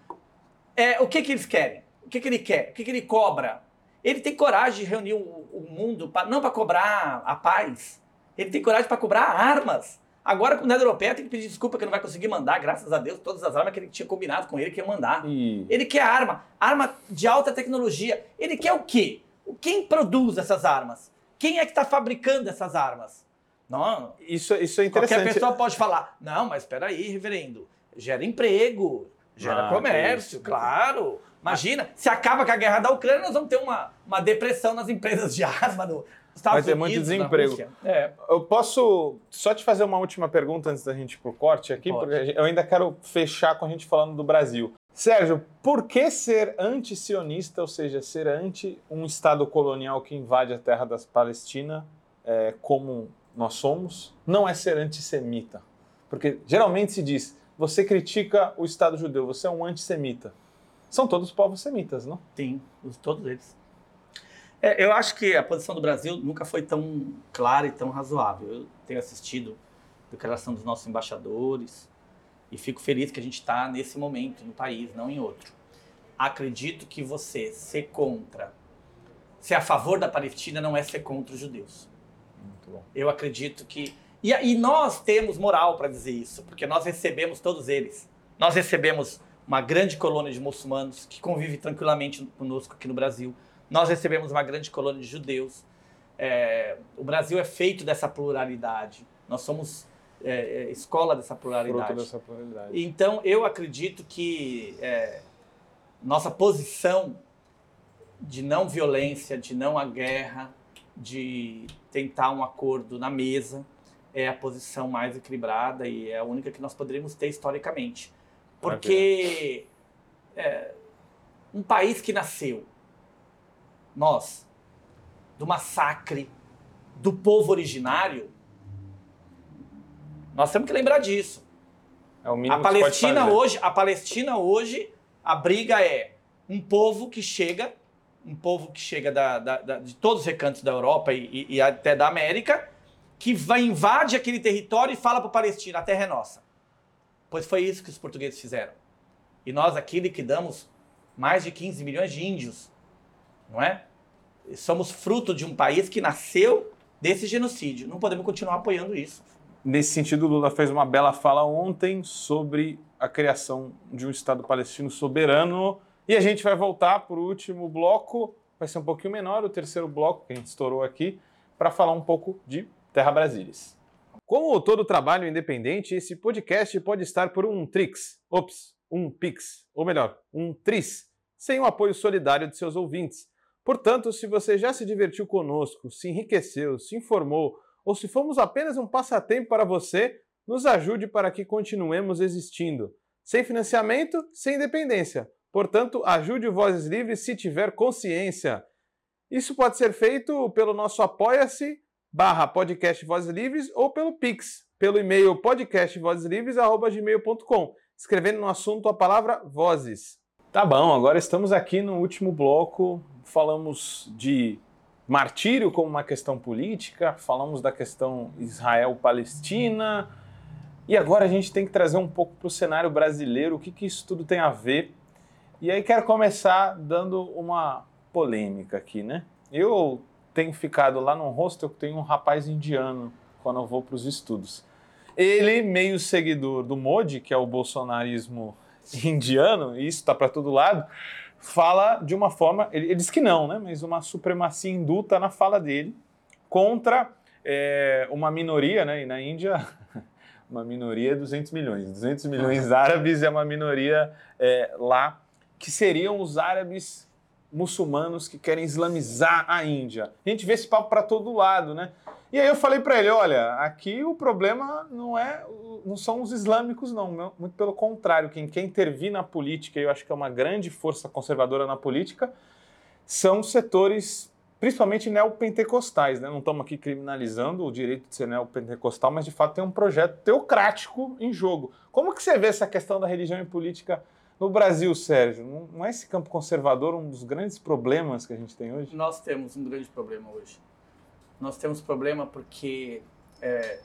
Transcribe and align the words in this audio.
É, 0.76 1.02
o 1.02 1.08
que, 1.08 1.22
que 1.22 1.32
eles 1.32 1.46
querem? 1.46 1.84
O 2.06 2.10
que, 2.10 2.20
que 2.20 2.28
ele 2.28 2.40
quer? 2.40 2.70
O 2.70 2.74
que, 2.74 2.84
que 2.84 2.92
ele 2.92 3.02
cobra? 3.02 3.64
Ele 4.04 4.20
tem 4.20 4.36
coragem 4.36 4.84
de 4.84 4.90
reunir 4.90 5.14
o, 5.14 5.18
o 5.18 5.66
mundo, 5.70 6.10
pra, 6.10 6.26
não 6.26 6.40
para 6.40 6.52
cobrar 6.52 7.24
a 7.26 7.36
paz. 7.36 8.00
Ele 8.38 8.52
tem 8.52 8.62
coragem 8.62 8.88
para 8.88 8.98
cobrar 8.98 9.24
armas. 9.24 10.00
Agora, 10.24 10.56
com 10.56 10.62
a 10.62 10.66
União 10.66 10.80
Europeia, 10.80 11.16
tem 11.16 11.26
que 11.26 11.32
pedir 11.32 11.48
desculpa 11.48 11.78
que 11.78 11.86
não 11.86 11.92
vai 11.92 12.00
conseguir 12.00 12.28
mandar, 12.28 12.60
graças 12.60 12.92
a 12.92 12.98
Deus, 12.98 13.20
todas 13.20 13.44
as 13.44 13.56
armas 13.56 13.74
que 13.74 13.80
ele 13.80 13.88
tinha 13.88 14.08
combinado 14.08 14.48
com 14.48 14.60
ele 14.60 14.72
que 14.72 14.80
ia 14.80 14.86
mandar. 14.86 15.24
E... 15.26 15.66
Ele 15.70 15.86
quer 15.86 16.02
arma, 16.02 16.44
arma 16.60 16.96
de 17.10 17.28
alta 17.28 17.52
tecnologia. 17.52 18.24
Ele 18.38 18.58
quer 18.58 18.74
o 18.74 18.84
quê? 18.84 19.22
Quem 19.60 19.88
produz 19.88 20.38
essas 20.38 20.66
armas? 20.66 21.12
Quem 21.40 21.60
é 21.60 21.66
que 21.66 21.72
está 21.72 21.84
fabricando 21.84 22.48
essas 22.48 22.76
armas? 22.76 23.25
Não, 23.70 24.14
isso, 24.20 24.54
isso 24.56 24.82
é 24.82 24.86
interessante. 24.86 25.18
Qualquer 25.20 25.34
pessoa 25.34 25.54
pode 25.54 25.76
falar, 25.76 26.16
não, 26.22 26.48
mas 26.48 26.64
espera 26.64 26.88
aí, 26.88 27.10
reverendo, 27.10 27.68
gera 27.98 28.24
emprego, 28.24 29.10
gera 29.36 29.68
ah, 29.68 29.70
comércio, 29.74 30.40
claro. 30.40 31.20
Imagina, 31.42 31.90
se 31.96 32.10
acaba 32.10 32.46
com 32.46 32.52
a 32.52 32.58
guerra 32.58 32.80
da 32.80 32.92
Ucrânia, 32.92 33.22
nós 33.22 33.34
vamos 33.34 33.50
ter 33.50 33.58
uma, 33.58 33.92
uma 34.06 34.20
depressão 34.20 34.74
nas 34.74 34.90
empresas 34.90 35.36
de 35.36 35.44
arma 35.44 35.86
no 35.86 36.06
Estados 36.36 36.66
Vai 36.66 36.74
ter 36.74 36.78
muito 36.78 37.00
desemprego. 37.00 37.56
É. 37.84 38.12
Eu 38.28 38.42
posso 38.42 39.16
só 39.30 39.54
te 39.54 39.64
fazer 39.64 39.86
uma 39.86 39.98
última 39.98 40.28
pergunta 40.28 40.70
antes 40.70 40.84
da 40.84 40.94
gente 40.94 41.14
ir 41.14 41.18
pro 41.20 41.32
corte 41.32 41.72
aqui, 41.72 41.92
pode. 41.92 42.12
porque 42.12 42.38
eu 42.38 42.44
ainda 42.44 42.64
quero 42.64 42.98
fechar 43.02 43.58
com 43.58 43.66
a 43.66 43.70
gente 43.70 43.86
falando 43.86 44.16
do 44.16 44.24
Brasil. 44.24 44.74
Sérgio, 44.94 45.44
por 45.62 45.84
que 45.84 46.10
ser 46.12 46.56
anti-sionista, 46.58 47.62
ou 47.62 47.68
seja, 47.68 48.02
ser 48.02 48.28
anti 48.28 48.78
um 48.90 49.06
Estado 49.06 49.46
colonial 49.48 50.02
que 50.02 50.16
invade 50.16 50.54
a 50.54 50.58
terra 50.60 50.86
das 50.86 51.06
Palestina, 51.06 51.86
é, 52.26 52.54
como 52.62 53.10
nós 53.36 53.56
somos, 53.56 54.14
não 54.26 54.48
é 54.48 54.54
ser 54.54 54.78
antissemita. 54.78 55.62
Porque 56.10 56.40
geralmente 56.46 56.94
se 56.94 57.04
diz, 57.04 57.38
você 57.58 57.84
critica 57.84 58.54
o 58.58 58.66
Estado 58.66 58.98
judeu, 58.98 59.26
você 59.26 59.48
é 59.48 59.50
um 59.50 59.66
antissemita. 59.66 60.34
São 60.90 61.08
todos 61.08 61.32
povos 61.32 61.62
semitas, 61.62 62.06
não? 62.06 62.20
Sim, 62.36 62.62
todos 63.02 63.26
eles. 63.26 63.56
É, 64.62 64.84
eu 64.84 64.92
acho 64.94 65.16
que 65.16 65.36
a 65.36 65.44
posição 65.44 65.76
do 65.76 65.82
Brasil 65.82 66.18
nunca 66.18 66.46
foi 66.46 66.62
tão 66.62 67.14
clara 67.34 67.68
e 67.68 67.72
tão 67.72 67.90
razoável. 67.90 68.48
Eu 68.48 68.68
tenho 68.88 69.00
assistido 69.00 69.58
a 70.08 70.12
declaração 70.12 70.54
dos 70.54 70.64
nossos 70.64 70.88
embaixadores 70.88 71.90
e 72.52 72.58
fico 72.58 72.82
feliz 72.82 73.12
que 73.12 73.20
a 73.20 73.24
gente 73.24 73.40
está 73.40 73.70
nesse 73.70 73.98
momento 73.98 74.44
no 74.44 74.54
país, 74.54 74.94
não 74.96 75.10
em 75.10 75.20
outro. 75.20 75.54
Acredito 76.18 76.88
que 76.88 77.04
você 77.04 77.52
ser 77.52 77.90
contra, 77.90 78.54
ser 79.42 79.56
a 79.56 79.62
favor 79.62 80.00
da 80.00 80.08
Palestina 80.08 80.62
não 80.62 80.76
é 80.76 80.82
ser 80.82 81.00
contra 81.00 81.36
os 81.36 81.40
judeus. 81.40 81.88
Eu 82.94 83.10
acredito 83.10 83.66
que. 83.66 83.96
E, 84.24 84.32
e 84.32 84.58
nós 84.58 85.02
temos 85.02 85.38
moral 85.38 85.78
para 85.78 85.88
dizer 85.88 86.12
isso, 86.12 86.44
porque 86.44 86.66
nós 86.66 86.86
recebemos 86.86 87.40
todos 87.40 87.70
eles. 87.70 88.10
Nós 88.40 88.56
recebemos 88.56 89.20
uma 89.48 89.62
grande 89.62 89.98
colônia 89.98 90.32
de 90.32 90.40
muçulmanos 90.40 91.06
que 91.06 91.22
convive 91.22 91.58
tranquilamente 91.58 92.26
conosco 92.38 92.74
aqui 92.74 92.88
no 92.88 92.94
Brasil. 92.94 93.34
Nós 93.70 93.90
recebemos 93.90 94.32
uma 94.32 94.44
grande 94.44 94.72
colônia 94.72 95.02
de 95.02 95.08
judeus. 95.08 95.64
É, 96.18 96.78
o 96.98 97.04
Brasil 97.04 97.38
é 97.38 97.44
feito 97.44 97.84
dessa 97.84 98.08
pluralidade. 98.08 99.06
Nós 99.28 99.42
somos 99.42 99.86
é, 100.24 100.64
é 100.64 100.72
escola 100.72 101.16
dessa 101.16 101.36
pluralidade. 101.36 101.94
dessa 101.94 102.20
pluralidade. 102.20 102.72
Então, 102.74 103.22
eu 103.24 103.46
acredito 103.46 104.04
que 104.08 104.76
é, 104.82 105.22
nossa 106.02 106.32
posição 106.32 107.16
de 108.20 108.42
não 108.42 108.68
violência, 108.68 109.38
de 109.38 109.54
não 109.54 109.78
a 109.78 109.86
guerra, 109.86 110.54
de 110.96 111.68
tentar 111.92 112.32
um 112.32 112.44
acordo 112.44 112.98
na 112.98 113.10
mesa 113.10 113.66
é 114.14 114.30
a 114.30 114.34
posição 114.34 114.88
mais 114.88 115.18
equilibrada 115.18 115.88
e 115.88 116.10
é 116.10 116.20
a 116.20 116.24
única 116.24 116.50
que 116.50 116.62
nós 116.62 116.74
poderíamos 116.74 117.14
ter 117.16 117.28
historicamente. 117.28 118.14
Porque 118.62 119.66
é, 120.36 120.74
um 121.54 121.62
país 121.62 122.02
que 122.02 122.14
nasceu, 122.14 122.66
nós, 123.94 124.48
do 125.38 125.46
massacre 125.46 126.30
do 126.96 127.12
povo 127.12 127.52
originário, 127.52 128.32
nós 130.34 130.52
temos 130.52 130.66
que 130.66 130.74
lembrar 130.74 131.00
disso. 131.00 131.46
É 132.24 132.32
o 132.32 132.52
a 132.52 132.60
Palestina 132.60 133.30
hoje, 133.30 133.60
a 133.62 133.70
Palestina 133.70 134.38
hoje, 134.38 134.92
a 135.24 135.36
briga 135.36 135.82
é 135.82 136.16
um 136.48 136.62
povo 136.62 137.10
que 137.10 137.22
chega 137.22 137.74
um 138.26 138.36
povo 138.36 138.72
que 138.72 138.80
chega 138.80 139.12
da, 139.12 139.40
da, 139.40 139.62
da, 139.62 139.80
de 139.80 139.96
todos 139.96 140.22
os 140.22 140.26
recantos 140.26 140.64
da 140.64 140.72
Europa 140.72 141.14
e, 141.14 141.46
e, 141.48 141.62
até 141.62 141.96
da 141.96 142.08
América, 142.08 142.70
que 143.20 143.34
vai 143.34 143.62
invade 143.62 144.16
aquele 144.16 144.40
território 144.40 144.94
e 144.94 144.96
fala 144.96 145.20
para 145.20 145.28
o 145.28 145.32
Palestina, 145.32 145.80
a 145.80 145.84
terra 145.84 146.06
é 146.06 146.08
nossa. 146.08 146.44
Pois 147.30 147.46
foi 147.46 147.64
isso 147.64 147.84
que 147.84 147.90
os 147.90 147.98
portugueses 147.98 148.40
fizeram. 148.40 148.74
E 149.46 149.54
nós 149.54 149.76
aqui 149.76 150.00
liquidamos 150.00 150.68
mais 151.16 151.44
de 151.44 151.52
15 151.52 151.84
milhões 151.84 152.12
de 152.12 152.26
índios 152.26 152.70
não 153.50 153.62
é? 153.62 153.84
Somos 154.56 154.92
fruto 154.92 155.34
de 155.34 155.46
um 155.46 155.56
país 155.56 155.90
que 155.90 156.00
nasceu 156.00 156.72
desse 157.02 157.28
genocídio. 157.28 157.88
Não 157.88 158.00
podemos 158.00 158.26
continuar 158.26 158.56
apoiando 158.56 158.96
isso. 158.96 159.24
Nesse 159.64 159.94
sentido, 159.94 160.28
Lula 160.28 160.52
fez 160.52 160.70
uma 160.70 160.86
bela 160.86 161.12
fala 161.12 161.44
ontem 161.44 162.04
sobre 162.04 162.80
a 163.00 163.10
criação 163.10 163.74
de 163.92 164.06
um 164.06 164.12
Estado 164.12 164.44
palestino 164.44 164.90
soberano. 164.92 165.80
E 166.08 166.16
a 166.16 166.20
gente 166.20 166.44
vai 166.44 166.56
voltar 166.56 167.00
para 167.00 167.16
o 167.16 167.28
último 167.28 167.68
bloco, 167.68 168.36
vai 168.60 168.68
ser 168.68 168.78
um 168.78 168.84
pouquinho 168.84 169.12
menor, 169.12 169.44
o 169.44 169.50
terceiro 169.50 169.88
bloco 169.88 170.28
que 170.28 170.34
a 170.34 170.36
gente 170.36 170.46
estourou 170.46 170.84
aqui, 170.84 171.20
para 171.58 171.72
falar 171.72 171.94
um 171.94 172.02
pouco 172.02 172.40
de 172.46 172.68
Terra 172.94 173.12
Brasílias. 173.12 173.76
Como 174.24 174.62
todo 174.62 174.86
trabalho 174.86 175.28
independente, 175.28 175.96
esse 175.96 176.16
podcast 176.16 176.80
pode 176.82 177.02
estar 177.02 177.34
por 177.34 177.44
um 177.44 177.66
Trix, 177.66 178.20
ops, 178.30 178.76
um 178.92 179.10
Pix, 179.10 179.66
ou 179.74 179.84
melhor, 179.84 180.16
um 180.32 180.54
Tris, 180.54 181.10
sem 181.40 181.60
o 181.60 181.66
apoio 181.66 181.94
solidário 181.96 182.48
de 182.48 182.56
seus 182.56 182.76
ouvintes. 182.76 183.28
Portanto, 183.64 184.14
se 184.14 184.28
você 184.28 184.60
já 184.60 184.72
se 184.72 184.86
divertiu 184.86 185.26
conosco, 185.26 185.90
se 185.90 186.08
enriqueceu, 186.08 186.78
se 186.78 186.96
informou, 186.96 187.60
ou 187.84 187.96
se 187.96 188.08
fomos 188.08 188.38
apenas 188.38 188.78
um 188.78 188.86
passatempo 188.86 189.50
para 189.50 189.64
você, 189.64 190.22
nos 190.48 190.68
ajude 190.68 191.08
para 191.08 191.32
que 191.32 191.44
continuemos 191.44 192.22
existindo. 192.22 192.94
Sem 193.24 193.44
financiamento, 193.44 194.24
sem 194.32 194.56
independência. 194.56 195.28
Portanto, 195.56 196.04
ajude 196.04 196.50
o 196.50 196.52
Vozes 196.52 196.86
Livres 196.86 197.24
se 197.24 197.34
tiver 197.34 197.72
consciência. 197.72 198.62
Isso 199.32 199.56
pode 199.56 199.78
ser 199.78 199.94
feito 199.94 200.50
pelo 200.50 200.74
nosso 200.74 201.02
apoia-se 201.02 201.80
barra 202.12 202.46
podcast 202.46 203.06
Vozes 203.06 203.34
Livres 203.34 203.72
ou 203.74 203.90
pelo 203.90 204.18
Pix, 204.18 204.66
pelo 204.78 205.00
e-mail 205.00 205.34
podcastvozeslivres.gmail.com, 205.38 207.74
escrevendo 207.98 208.42
no 208.42 208.50
assunto 208.50 208.90
a 208.90 208.94
palavra 208.94 209.42
Vozes. 209.46 210.20
Tá 210.52 210.66
bom, 210.66 210.94
agora 210.94 211.18
estamos 211.18 211.54
aqui 211.54 211.82
no 211.82 212.00
último 212.00 212.34
bloco, 212.34 213.02
falamos 213.24 214.12
de 214.18 214.60
martírio 215.08 215.72
como 215.72 215.88
uma 215.88 216.04
questão 216.04 216.38
política, 216.38 217.14
falamos 217.14 217.62
da 217.62 217.72
questão 217.72 218.34
Israel-Palestina, 218.38 220.10
e 220.86 220.98
agora 220.98 221.24
a 221.24 221.30
gente 221.30 221.54
tem 221.54 221.66
que 221.66 221.72
trazer 221.72 221.96
um 221.96 222.10
pouco 222.10 222.36
para 222.36 222.48
o 222.48 222.52
cenário 222.52 222.90
brasileiro 222.90 223.56
o 223.56 223.60
que, 223.60 223.72
que 223.72 223.86
isso 223.86 224.06
tudo 224.06 224.26
tem 224.26 224.40
a 224.40 224.50
ver. 224.50 224.94
E 225.66 225.72
aí 225.72 225.82
quero 225.82 226.04
começar 226.04 226.76
dando 226.78 227.24
uma 227.32 227.88
polêmica 228.14 228.78
aqui, 228.78 229.02
né? 229.02 229.24
Eu 229.52 230.00
tenho 230.32 230.54
ficado 230.54 231.00
lá 231.00 231.16
no 231.16 231.28
hostel 231.32 231.72
que 231.72 231.78
tem 231.78 231.92
um 231.92 232.02
rapaz 232.02 232.48
indiano 232.48 233.12
quando 233.42 233.60
eu 233.60 233.66
vou 233.66 233.82
para 233.82 233.96
os 233.96 234.06
estudos. 234.06 234.64
Ele, 235.18 235.64
meio 235.64 235.98
seguidor 235.98 236.62
do 236.62 236.78
Modi, 236.78 237.20
que 237.20 237.34
é 237.34 237.38
o 237.38 237.48
bolsonarismo 237.48 238.56
indiano, 239.04 239.76
e 239.76 239.88
isso 239.88 240.02
está 240.02 240.14
para 240.14 240.30
todo 240.30 240.52
lado, 240.52 240.86
fala 241.40 241.96
de 241.96 242.14
uma 242.14 242.30
forma, 242.30 242.70
ele, 242.72 242.86
ele, 242.86 242.96
diz 242.96 243.10
que 243.10 243.20
não, 243.20 243.48
né? 243.48 243.58
Mas 243.58 243.82
uma 243.82 244.02
supremacia 244.02 244.72
induta 244.72 245.18
na 245.18 245.32
fala 245.32 245.60
dele 245.60 245.98
contra 246.48 247.10
é, 247.44 248.08
uma 248.12 248.30
minoria, 248.30 248.86
né? 248.86 249.02
E 249.02 249.08
na 249.08 249.20
Índia 249.20 249.66
uma 250.48 250.64
minoria 250.64 251.14
é 251.14 251.16
200 251.16 251.52
milhões. 251.52 251.90
200 251.90 252.26
milhões 252.28 252.70
árabes 252.72 253.24
é 253.24 253.30
uma 253.32 253.44
minoria 253.44 254.14
é, 254.38 254.70
lá, 254.78 255.25
que 255.58 255.72
seriam 255.72 256.20
os 256.20 256.38
árabes 256.38 257.08
muçulmanos 257.52 258.28
que 258.28 258.38
querem 258.38 258.64
islamizar 258.64 259.46
a 259.48 259.64
Índia. 259.64 260.12
A 260.26 260.30
gente 260.30 260.46
vê 260.46 260.54
esse 260.54 260.68
papo 260.68 260.90
para 260.90 261.02
todo 261.02 261.34
lado, 261.34 261.74
né? 261.74 261.92
E 262.32 262.40
aí 262.40 262.48
eu 262.48 262.56
falei 262.56 262.80
para 262.82 263.00
ele, 263.00 263.10
olha, 263.10 263.54
aqui 263.54 264.04
o 264.04 264.14
problema 264.14 264.86
não 264.92 265.18
é, 265.18 265.46
não 265.86 265.96
são 265.96 266.22
os 266.22 266.34
islâmicos 266.34 266.92
não, 266.92 267.32
muito 267.40 267.54
pelo 267.56 267.72
contrário, 267.72 268.30
quem 268.30 268.48
quer 268.48 268.62
intervir 268.62 269.12
na 269.12 269.24
política, 269.24 269.80
eu 269.80 269.90
acho 269.90 270.06
que 270.06 270.12
é 270.12 270.16
uma 270.16 270.30
grande 270.30 270.70
força 270.70 271.08
conservadora 271.08 271.66
na 271.66 271.78
política, 271.78 272.34
são 273.06 273.42
setores 273.42 274.30
principalmente 274.60 275.10
neopentecostais, 275.10 276.20
né? 276.20 276.30
Não 276.30 276.40
estamos 276.40 276.66
aqui 276.66 276.78
criminalizando 276.78 277.64
o 277.64 277.72
direito 277.72 278.10
de 278.10 278.16
ser 278.16 278.28
neopentecostal, 278.28 279.12
mas 279.12 279.24
de 279.24 279.32
fato 279.32 279.54
tem 279.54 279.64
um 279.64 279.72
projeto 279.72 280.18
teocrático 280.24 281.16
em 281.20 281.32
jogo. 281.32 281.72
Como 281.92 282.14
que 282.14 282.24
você 282.24 282.38
vê 282.38 282.48
essa 282.48 282.66
questão 282.66 283.00
da 283.00 283.06
religião 283.06 283.40
e 283.40 283.46
política 283.46 284.04
no 284.40 284.50
Brasil, 284.50 284.94
Sérgio? 284.94 285.70
Não 285.72 285.86
é 285.86 285.90
esse 285.90 286.08
campo 286.08 286.30
conservador 286.30 286.96
um 286.96 287.10
dos 287.10 287.24
grandes 287.24 287.58
problemas 287.58 288.26
que 288.26 288.34
a 288.34 288.38
gente 288.38 288.56
tem 288.56 288.74
hoje? 288.74 288.96
Nós 288.96 289.22
temos 289.22 289.56
um 289.56 289.64
grande 289.64 289.88
problema 289.88 290.30
hoje. 290.30 290.60
Nós 291.40 291.58
temos 291.58 291.82
problema 291.82 292.26
porque 292.26 293.02
é 293.42 293.80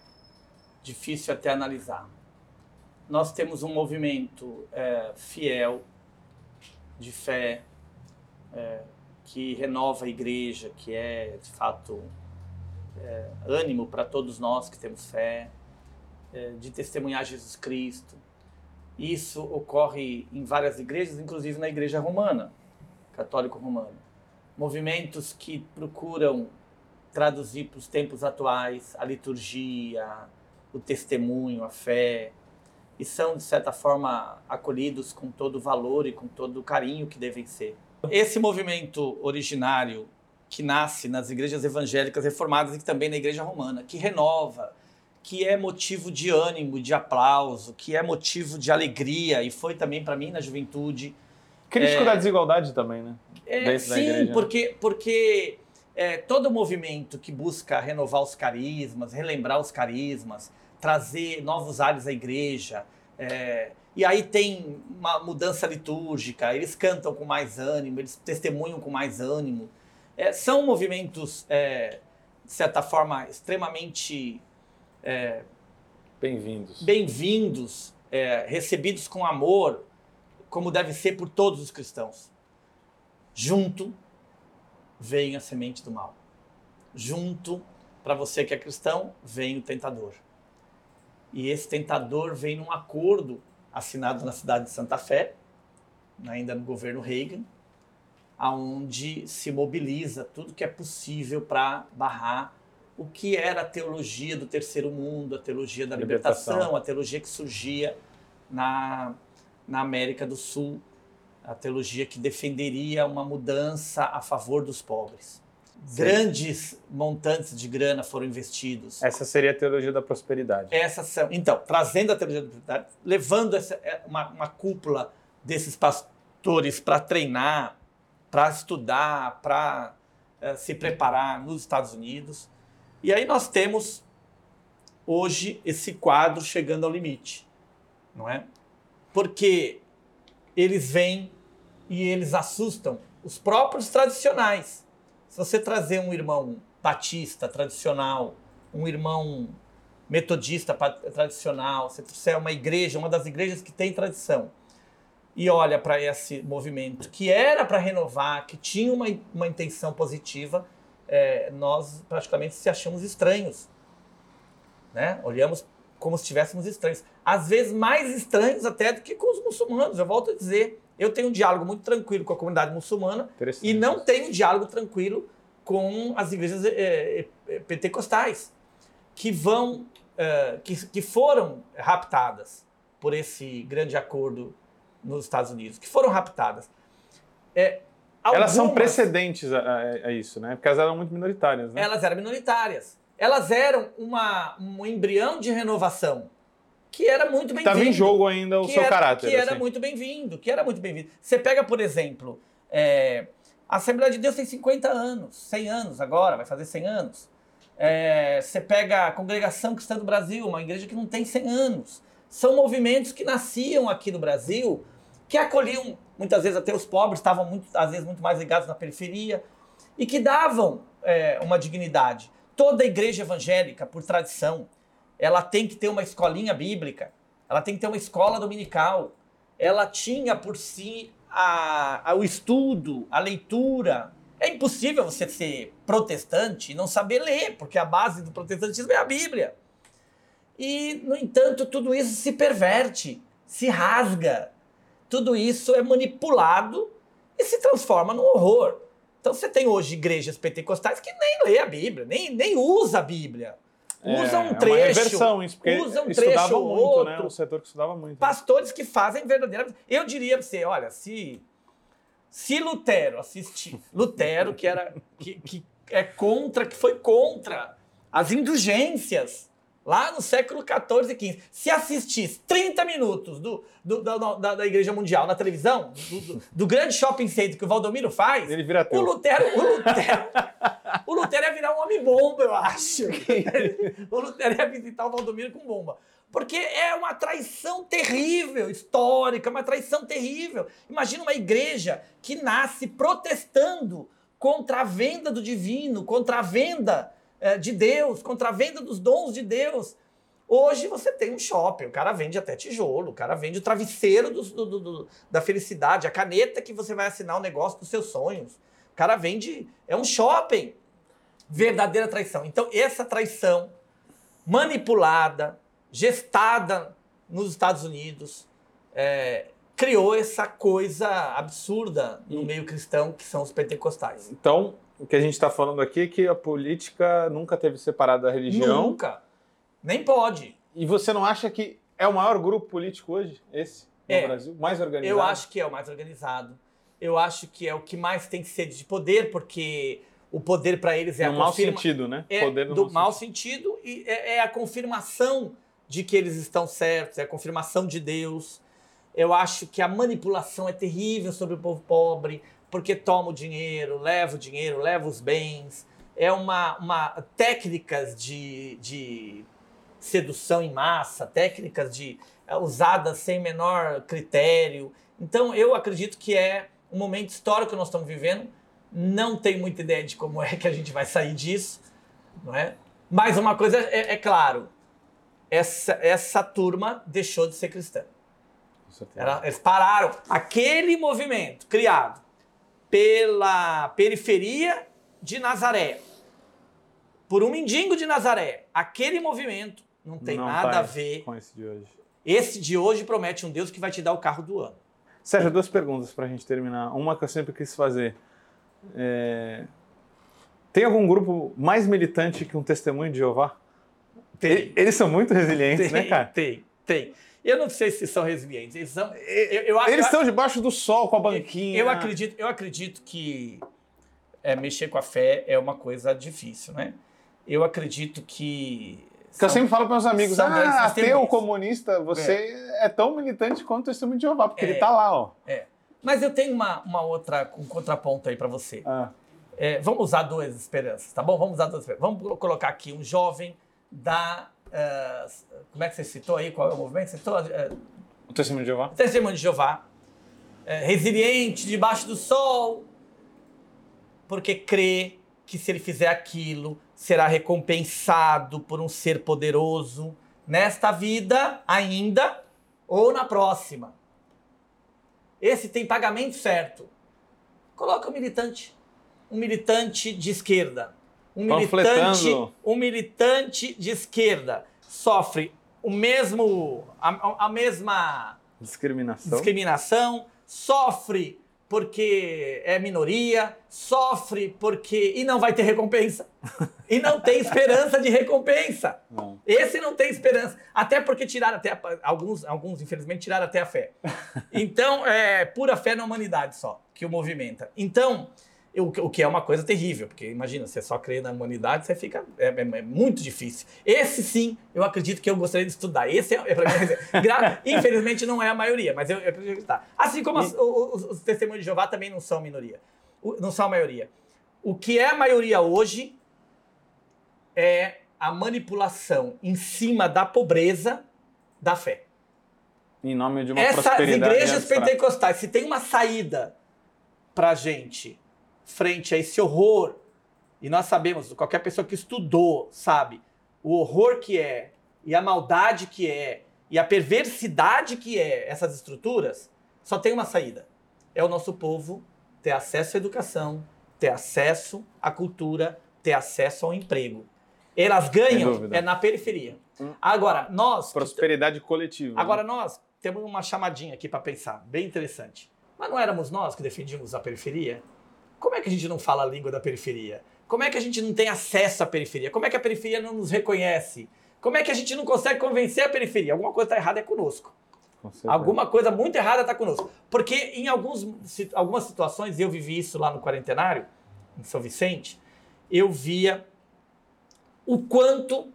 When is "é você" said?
207.79-208.61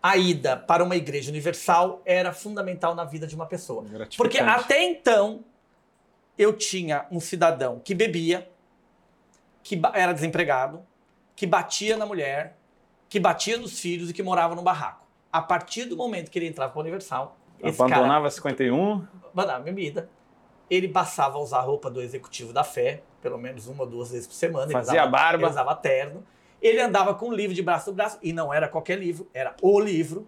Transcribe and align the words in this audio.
a 0.00 0.16
ida 0.16 0.56
para 0.56 0.82
uma 0.82 0.96
igreja 0.96 1.30
universal 1.30 2.00
era 2.04 2.32
fundamental 2.32 2.94
na 2.94 3.04
vida 3.04 3.26
de 3.26 3.34
uma 3.34 3.46
pessoa. 3.46 3.84
Porque 4.16 4.38
até 4.38 4.82
então, 4.84 5.44
eu 6.38 6.56
tinha 6.56 7.06
um 7.10 7.20
cidadão 7.20 7.80
que 7.84 7.94
bebia, 7.94 8.48
que 9.62 9.80
era 9.94 10.12
desempregado, 10.12 10.82
que 11.36 11.46
batia 11.46 11.96
na 11.96 12.06
mulher, 12.06 12.56
que 13.08 13.20
batia 13.20 13.56
nos 13.56 13.78
filhos 13.78 14.10
e 14.10 14.12
que 14.12 14.22
morava 14.22 14.54
no 14.54 14.62
barraco. 14.62 15.06
A 15.32 15.40
partir 15.40 15.84
do 15.84 15.96
momento 15.96 16.30
que 16.30 16.38
ele 16.38 16.46
entrava 16.46 16.72
para 16.72 16.78
o 16.78 16.82
Universal, 16.82 17.36
abandonava 17.62 18.20
cara, 18.20 18.30
51, 18.30 19.06
abandonava 19.32 19.64
bebida, 19.64 20.08
ele 20.68 20.88
passava 20.88 21.38
a 21.38 21.40
usar 21.40 21.58
a 21.58 21.62
roupa 21.62 21.90
do 21.90 22.00
executivo 22.00 22.52
da 22.52 22.64
fé, 22.64 23.02
pelo 23.20 23.38
menos 23.38 23.66
uma 23.66 23.84
ou 23.84 23.88
duas 23.88 24.10
vezes 24.10 24.26
por 24.26 24.34
semana. 24.34 24.70
Fazia 24.70 24.94
usava, 24.94 25.10
barba. 25.10 25.48
Usava 25.48 25.74
terno. 25.74 26.24
Ele 26.60 26.80
andava 26.80 27.14
com 27.14 27.28
um 27.28 27.32
livro 27.32 27.54
de 27.54 27.62
braço 27.62 27.90
do 27.90 27.94
braço, 27.94 28.18
e 28.22 28.32
não 28.32 28.52
era 28.52 28.68
qualquer 28.68 28.98
livro, 28.98 29.28
era 29.34 29.54
o 29.60 29.80
livro. 29.80 30.26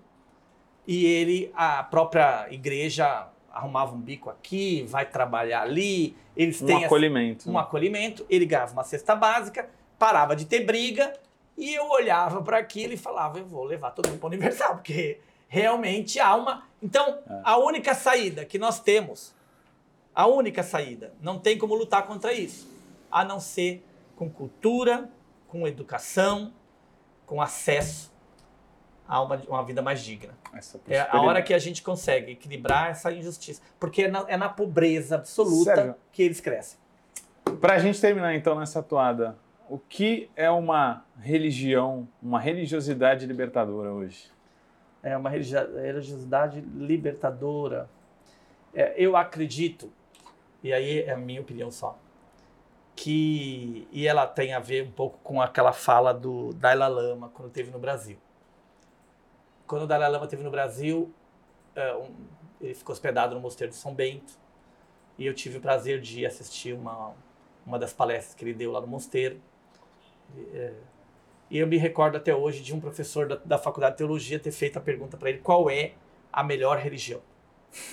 E 0.87 1.07
ele, 1.07 1.51
a 1.55 1.83
própria 1.83 2.47
igreja 2.51 3.29
arrumava 3.55 3.95
um 3.95 4.01
bico 4.01 4.29
aqui, 4.29 4.83
vai 4.83 5.07
trabalhar 5.07 5.63
ali. 5.63 6.17
Eles 6.37 6.61
um 6.61 6.67
têm 6.67 6.85
acolhimento. 6.85 7.51
um 7.51 7.57
acolhimento. 7.57 8.27
Ele 8.29 8.45
ganhava 8.45 8.73
uma 8.73 8.85
cesta 8.85 9.15
básica, 9.15 9.71
parava 9.99 10.35
de 10.35 10.45
ter 10.45 10.65
briga 10.65 11.13
e 11.57 11.73
eu 11.73 11.89
olhava 11.89 12.43
para 12.43 12.59
aquilo 12.59 12.93
e 12.93 12.97
falava: 12.97 13.39
eu 13.39 13.47
vou 13.47 13.65
levar 13.65 13.93
todo 13.93 14.09
mundo 14.09 14.19
para 14.19 14.27
o 14.27 14.31
Universal, 14.31 14.75
porque 14.75 15.21
realmente 15.49 16.19
há 16.19 16.35
uma. 16.35 16.65
Então, 16.83 17.19
é. 17.29 17.41
a 17.45 17.57
única 17.57 17.95
saída 17.95 18.45
que 18.45 18.59
nós 18.59 18.81
temos, 18.81 19.35
a 20.15 20.27
única 20.27 20.63
saída, 20.63 21.15
não 21.21 21.39
tem 21.39 21.57
como 21.57 21.75
lutar 21.75 22.07
contra 22.07 22.33
isso, 22.33 22.69
a 23.11 23.25
não 23.25 23.39
ser 23.39 23.85
com 24.17 24.29
cultura, 24.29 25.09
com 25.47 25.67
educação, 25.67 26.53
com 27.25 27.41
acesso 27.41 28.14
a 29.07 29.23
uma, 29.23 29.37
uma 29.49 29.65
vida 29.65 29.83
mais 29.83 30.03
digna. 30.03 30.35
É 30.89 31.01
a 31.01 31.21
hora 31.21 31.43
que 31.43 31.53
a 31.53 31.59
gente 31.59 31.83
consegue 31.83 32.33
equilibrar 32.33 32.91
essa 32.91 33.13
injustiça. 33.13 33.61
Porque 33.79 34.05
é 34.05 34.09
na, 34.09 34.25
é 34.29 34.37
na 34.37 34.49
pobreza 34.49 35.17
absoluta 35.17 35.75
Sérgio, 35.75 35.95
que 36.13 36.23
eles 36.23 36.41
crescem. 36.41 36.79
Para 37.61 37.75
a 37.75 37.79
gente 37.79 38.01
terminar 38.01 38.35
então 38.35 38.59
nessa 38.59 38.81
atuada, 38.81 39.37
o 39.69 39.79
que 39.79 40.31
é 40.35 40.51
uma 40.51 41.05
religião, 41.21 42.09
uma 42.23 42.41
religiosidade 42.41 43.27
libertadora 43.27 43.93
hoje? 43.93 44.33
É 45.03 45.17
uma 45.17 45.29
religiosidade 45.29 46.61
libertadora. 46.61 47.89
É, 48.73 48.95
eu 48.97 49.17
acredito, 49.17 49.93
e 50.63 50.73
aí 50.73 51.03
é 51.03 51.13
a 51.13 51.17
minha 51.17 51.43
opinião 51.43 51.71
só, 51.71 51.99
que 52.97 53.87
e 53.93 54.07
ela 54.07 54.27
tem 54.27 54.55
a 54.55 54.61
ver 54.61 54.85
um 54.85 54.91
pouco 54.91 55.19
com 55.23 55.43
aquela 55.43 55.73
fala 55.73 56.13
do 56.15 56.55
Dalai 56.55 56.89
Lama 56.89 57.29
quando 57.35 57.51
teve 57.51 57.71
no 57.71 57.79
Brasil 57.79 58.17
quando 59.75 59.83
o 59.83 59.87
Dalai 59.89 60.09
Lama 60.09 60.27
esteve 60.27 60.45
no 60.45 60.53
Brasil, 60.53 61.13
é, 61.75 61.97
um, 61.97 62.09
ele 62.61 62.75
ficou 62.75 62.93
hospedado 62.93 63.35
no 63.35 63.41
Mosteiro 63.41 63.73
de 63.73 63.77
São 63.77 63.93
Bento. 63.93 64.39
E 65.19 65.27
eu 65.27 65.35
tive 65.35 65.59
o 65.59 65.61
prazer 65.61 66.01
de 66.01 66.25
assistir 66.25 66.73
uma, 66.73 67.13
uma 67.67 67.77
das 67.77 67.93
palestras 67.93 68.37
que 68.37 68.45
ele 68.45 68.55
deu 68.55 68.71
lá 68.71 68.81
no 68.81 68.87
mosteiro. 68.87 69.41
E, 70.37 70.57
é, 70.57 70.73
e 71.51 71.59
eu 71.59 71.67
me 71.67 71.77
recordo 71.77 72.17
até 72.17 72.33
hoje 72.33 72.63
de 72.63 72.73
um 72.73 72.79
professor 72.79 73.27
da, 73.27 73.35
da 73.45 73.59
Faculdade 73.59 73.95
de 73.95 73.99
Teologia 73.99 74.39
ter 74.39 74.53
feito 74.53 74.79
a 74.79 74.81
pergunta 74.81 75.17
para 75.17 75.29
ele: 75.29 75.41
qual 75.41 75.69
é 75.69 75.95
a 76.33 76.45
melhor 76.45 76.79
religião? 76.79 77.21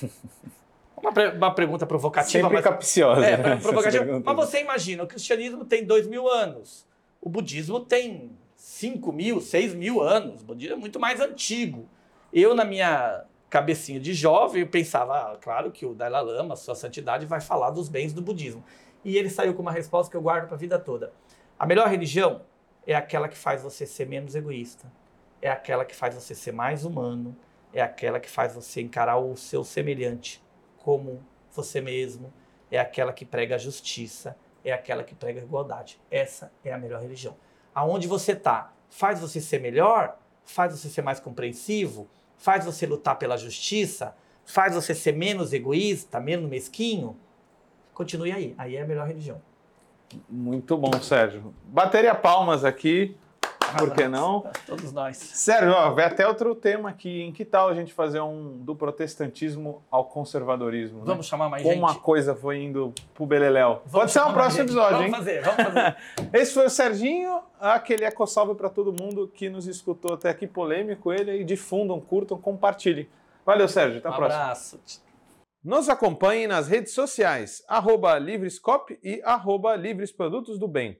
Uma, 0.95 1.09
uma 1.34 1.55
pergunta 1.55 1.88
provocativa. 1.88 2.43
Sempre 2.43 2.53
mas, 2.53 2.63
capciosa. 2.63 3.25
É, 3.25 3.36
né? 3.36 3.55
provocativa. 3.55 4.21
Mas 4.23 4.36
você 4.36 4.61
imagina, 4.61 5.03
o 5.03 5.07
cristianismo 5.07 5.65
tem 5.65 5.84
dois 5.84 6.05
mil 6.05 6.27
anos, 6.29 6.86
o 7.19 7.27
budismo 7.27 7.79
tem 7.79 8.38
5 8.62 9.12
mil, 9.12 9.41
6 9.41 9.74
mil 9.74 10.01
anos. 10.01 10.43
O 10.43 10.45
budismo 10.45 10.76
é 10.76 10.78
muito 10.78 10.99
mais 10.99 11.20
antigo. 11.20 11.89
Eu, 12.32 12.53
na 12.53 12.64
minha 12.64 13.26
cabecinha 13.49 13.99
de 13.99 14.14
jovem, 14.14 14.68
pensava, 14.68 15.32
ah, 15.32 15.38
claro 15.41 15.72
que 15.72 15.84
o 15.84 15.95
Dalai 15.95 16.24
Lama, 16.24 16.55
sua 16.55 16.76
santidade, 16.76 17.26
vai 17.26 17.41
falar 17.41 17.72
dos 17.72 17.89
bens 17.89 18.14
do 18.14 18.22
budismo. 18.22 18.64
E 19.03 19.18
ele 19.18 19.32
saiu 19.32 19.55
com 19.55 19.64
uma 19.64 19.72
resposta 19.72 20.12
que 20.12 20.16
eu 20.16 20.22
guardo 20.22 20.45
para 20.45 20.55
a 20.55 20.59
vida 20.59 20.78
toda. 20.78 21.12
A 21.57 21.66
melhor 21.66 21.88
religião 21.88 22.43
é 22.86 22.93
aquela 22.93 23.28
que 23.28 23.36
faz 23.36 23.64
você 23.64 23.84
ser 23.88 24.07
menos 24.07 24.36
egoísta. 24.36 24.93
É 25.41 25.49
aquela 25.49 25.84
que 25.84 25.95
faz 25.95 26.14
você 26.14 26.36
ser 26.36 26.51
mais 26.51 26.86
humano. 26.86 27.36
É 27.74 27.82
aquela 27.82 28.20
que 28.20 28.30
faz 28.30 28.53
você 28.53 28.80
encarar 28.80 29.18
o 29.18 29.36
seu 29.36 29.64
semelhante 29.64 30.39
como 30.78 31.26
você 31.51 31.82
mesmo. 31.82 32.32
É 32.70 32.78
aquela 32.78 33.12
que 33.12 33.26
prega 33.26 33.55
a 33.55 33.57
justiça. 33.57 34.38
É 34.64 34.72
aquela 34.72 35.03
que 35.03 35.16
prega 35.16 35.41
a 35.41 35.43
igualdade. 35.43 35.99
Essa 36.12 36.53
é 36.64 36.72
a 36.72 36.78
melhor 36.78 37.01
religião 37.01 37.36
aonde 37.74 38.07
você 38.07 38.34
está 38.34 38.72
faz 38.91 39.19
você 39.22 39.39
ser 39.39 39.59
melhor, 39.59 40.17
faz 40.43 40.78
você 40.78 40.89
ser 40.89 41.01
mais 41.01 41.19
compreensivo, 41.19 42.07
faz 42.38 42.65
você 42.65 42.86
lutar 42.86 43.17
pela 43.17 43.38
justiça, 43.38 44.13
faz 44.45 44.76
você 44.76 44.93
ser 44.93 45.13
menos 45.13 45.53
egoísta, 45.53 46.19
menos 46.19 46.49
mesquinho, 46.49 47.15
continue 47.93 48.32
aí. 48.32 48.53
Aí 48.57 48.76
é 48.76 48.82
a 48.82 48.86
melhor 48.86 49.07
religião. 49.07 49.41
Muito 50.30 50.76
bom, 50.78 50.91
Sérgio. 51.01 51.53
Bateria 51.63 52.13
palmas 52.13 52.65
aqui 52.65 53.15
por 53.78 53.91
que 53.93 54.07
não? 54.07 54.45
Todos 54.65 54.91
nós. 54.91 55.17
Sério, 55.17 55.72
ó, 55.72 55.91
vai 55.91 56.05
até 56.05 56.28
outro 56.28 56.53
tema 56.55 56.89
aqui. 56.89 57.22
Em 57.22 57.32
que 57.32 57.45
tal 57.45 57.69
a 57.69 57.74
gente 57.74 57.93
fazer 57.93 58.22
um 58.22 58.57
do 58.57 58.76
protestantismo 58.76 59.84
ao 59.89 60.05
conservadorismo? 60.05 60.99
Né? 60.99 61.05
Vamos 61.05 61.26
né? 61.26 61.30
chamar 61.30 61.49
mais 61.49 61.63
Como 61.63 61.74
gente. 61.74 61.82
Como 61.82 61.93
uma 61.93 61.99
coisa 61.99 62.36
foi 62.36 62.63
indo 62.63 62.93
pro 63.13 63.26
Beleléu. 63.26 63.82
Pode 63.91 64.11
ser 64.11 64.22
um 64.22 64.34
próximo 64.34 64.63
episódio, 64.63 64.97
vamos 64.97 65.05
hein? 65.07 65.11
Fazer, 65.11 65.41
vamos 65.41 65.63
fazer. 65.63 65.95
Esse 66.34 66.53
foi 66.53 66.65
o 66.65 66.69
Serginho, 66.69 67.41
aquele 67.59 68.05
eco-salve 68.05 68.55
para 68.55 68.69
todo 68.69 68.93
mundo 68.93 69.28
que 69.28 69.49
nos 69.49 69.67
escutou 69.67 70.13
até 70.13 70.30
aqui, 70.30 70.47
polêmico 70.47 71.11
ele, 71.11 71.39
e 71.39 71.43
difundam, 71.43 71.99
curtam, 71.99 72.38
compartilhem. 72.38 73.07
Valeu, 73.45 73.67
Sérgio. 73.67 73.99
Até 73.99 74.07
a 74.07 74.11
um 74.11 74.15
próxima. 74.15 74.43
abraço. 74.43 74.80
Nos 75.63 75.89
acompanhe 75.89 76.47
nas 76.47 76.67
redes 76.67 76.93
sociais, 76.93 77.63
arroba 77.67 78.17
Livrescop 78.17 78.97
e 79.03 79.22
arroba 79.24 79.76
Livres 79.76 80.11
Produtos 80.11 80.57
do 80.57 80.67
Bem. 80.67 80.99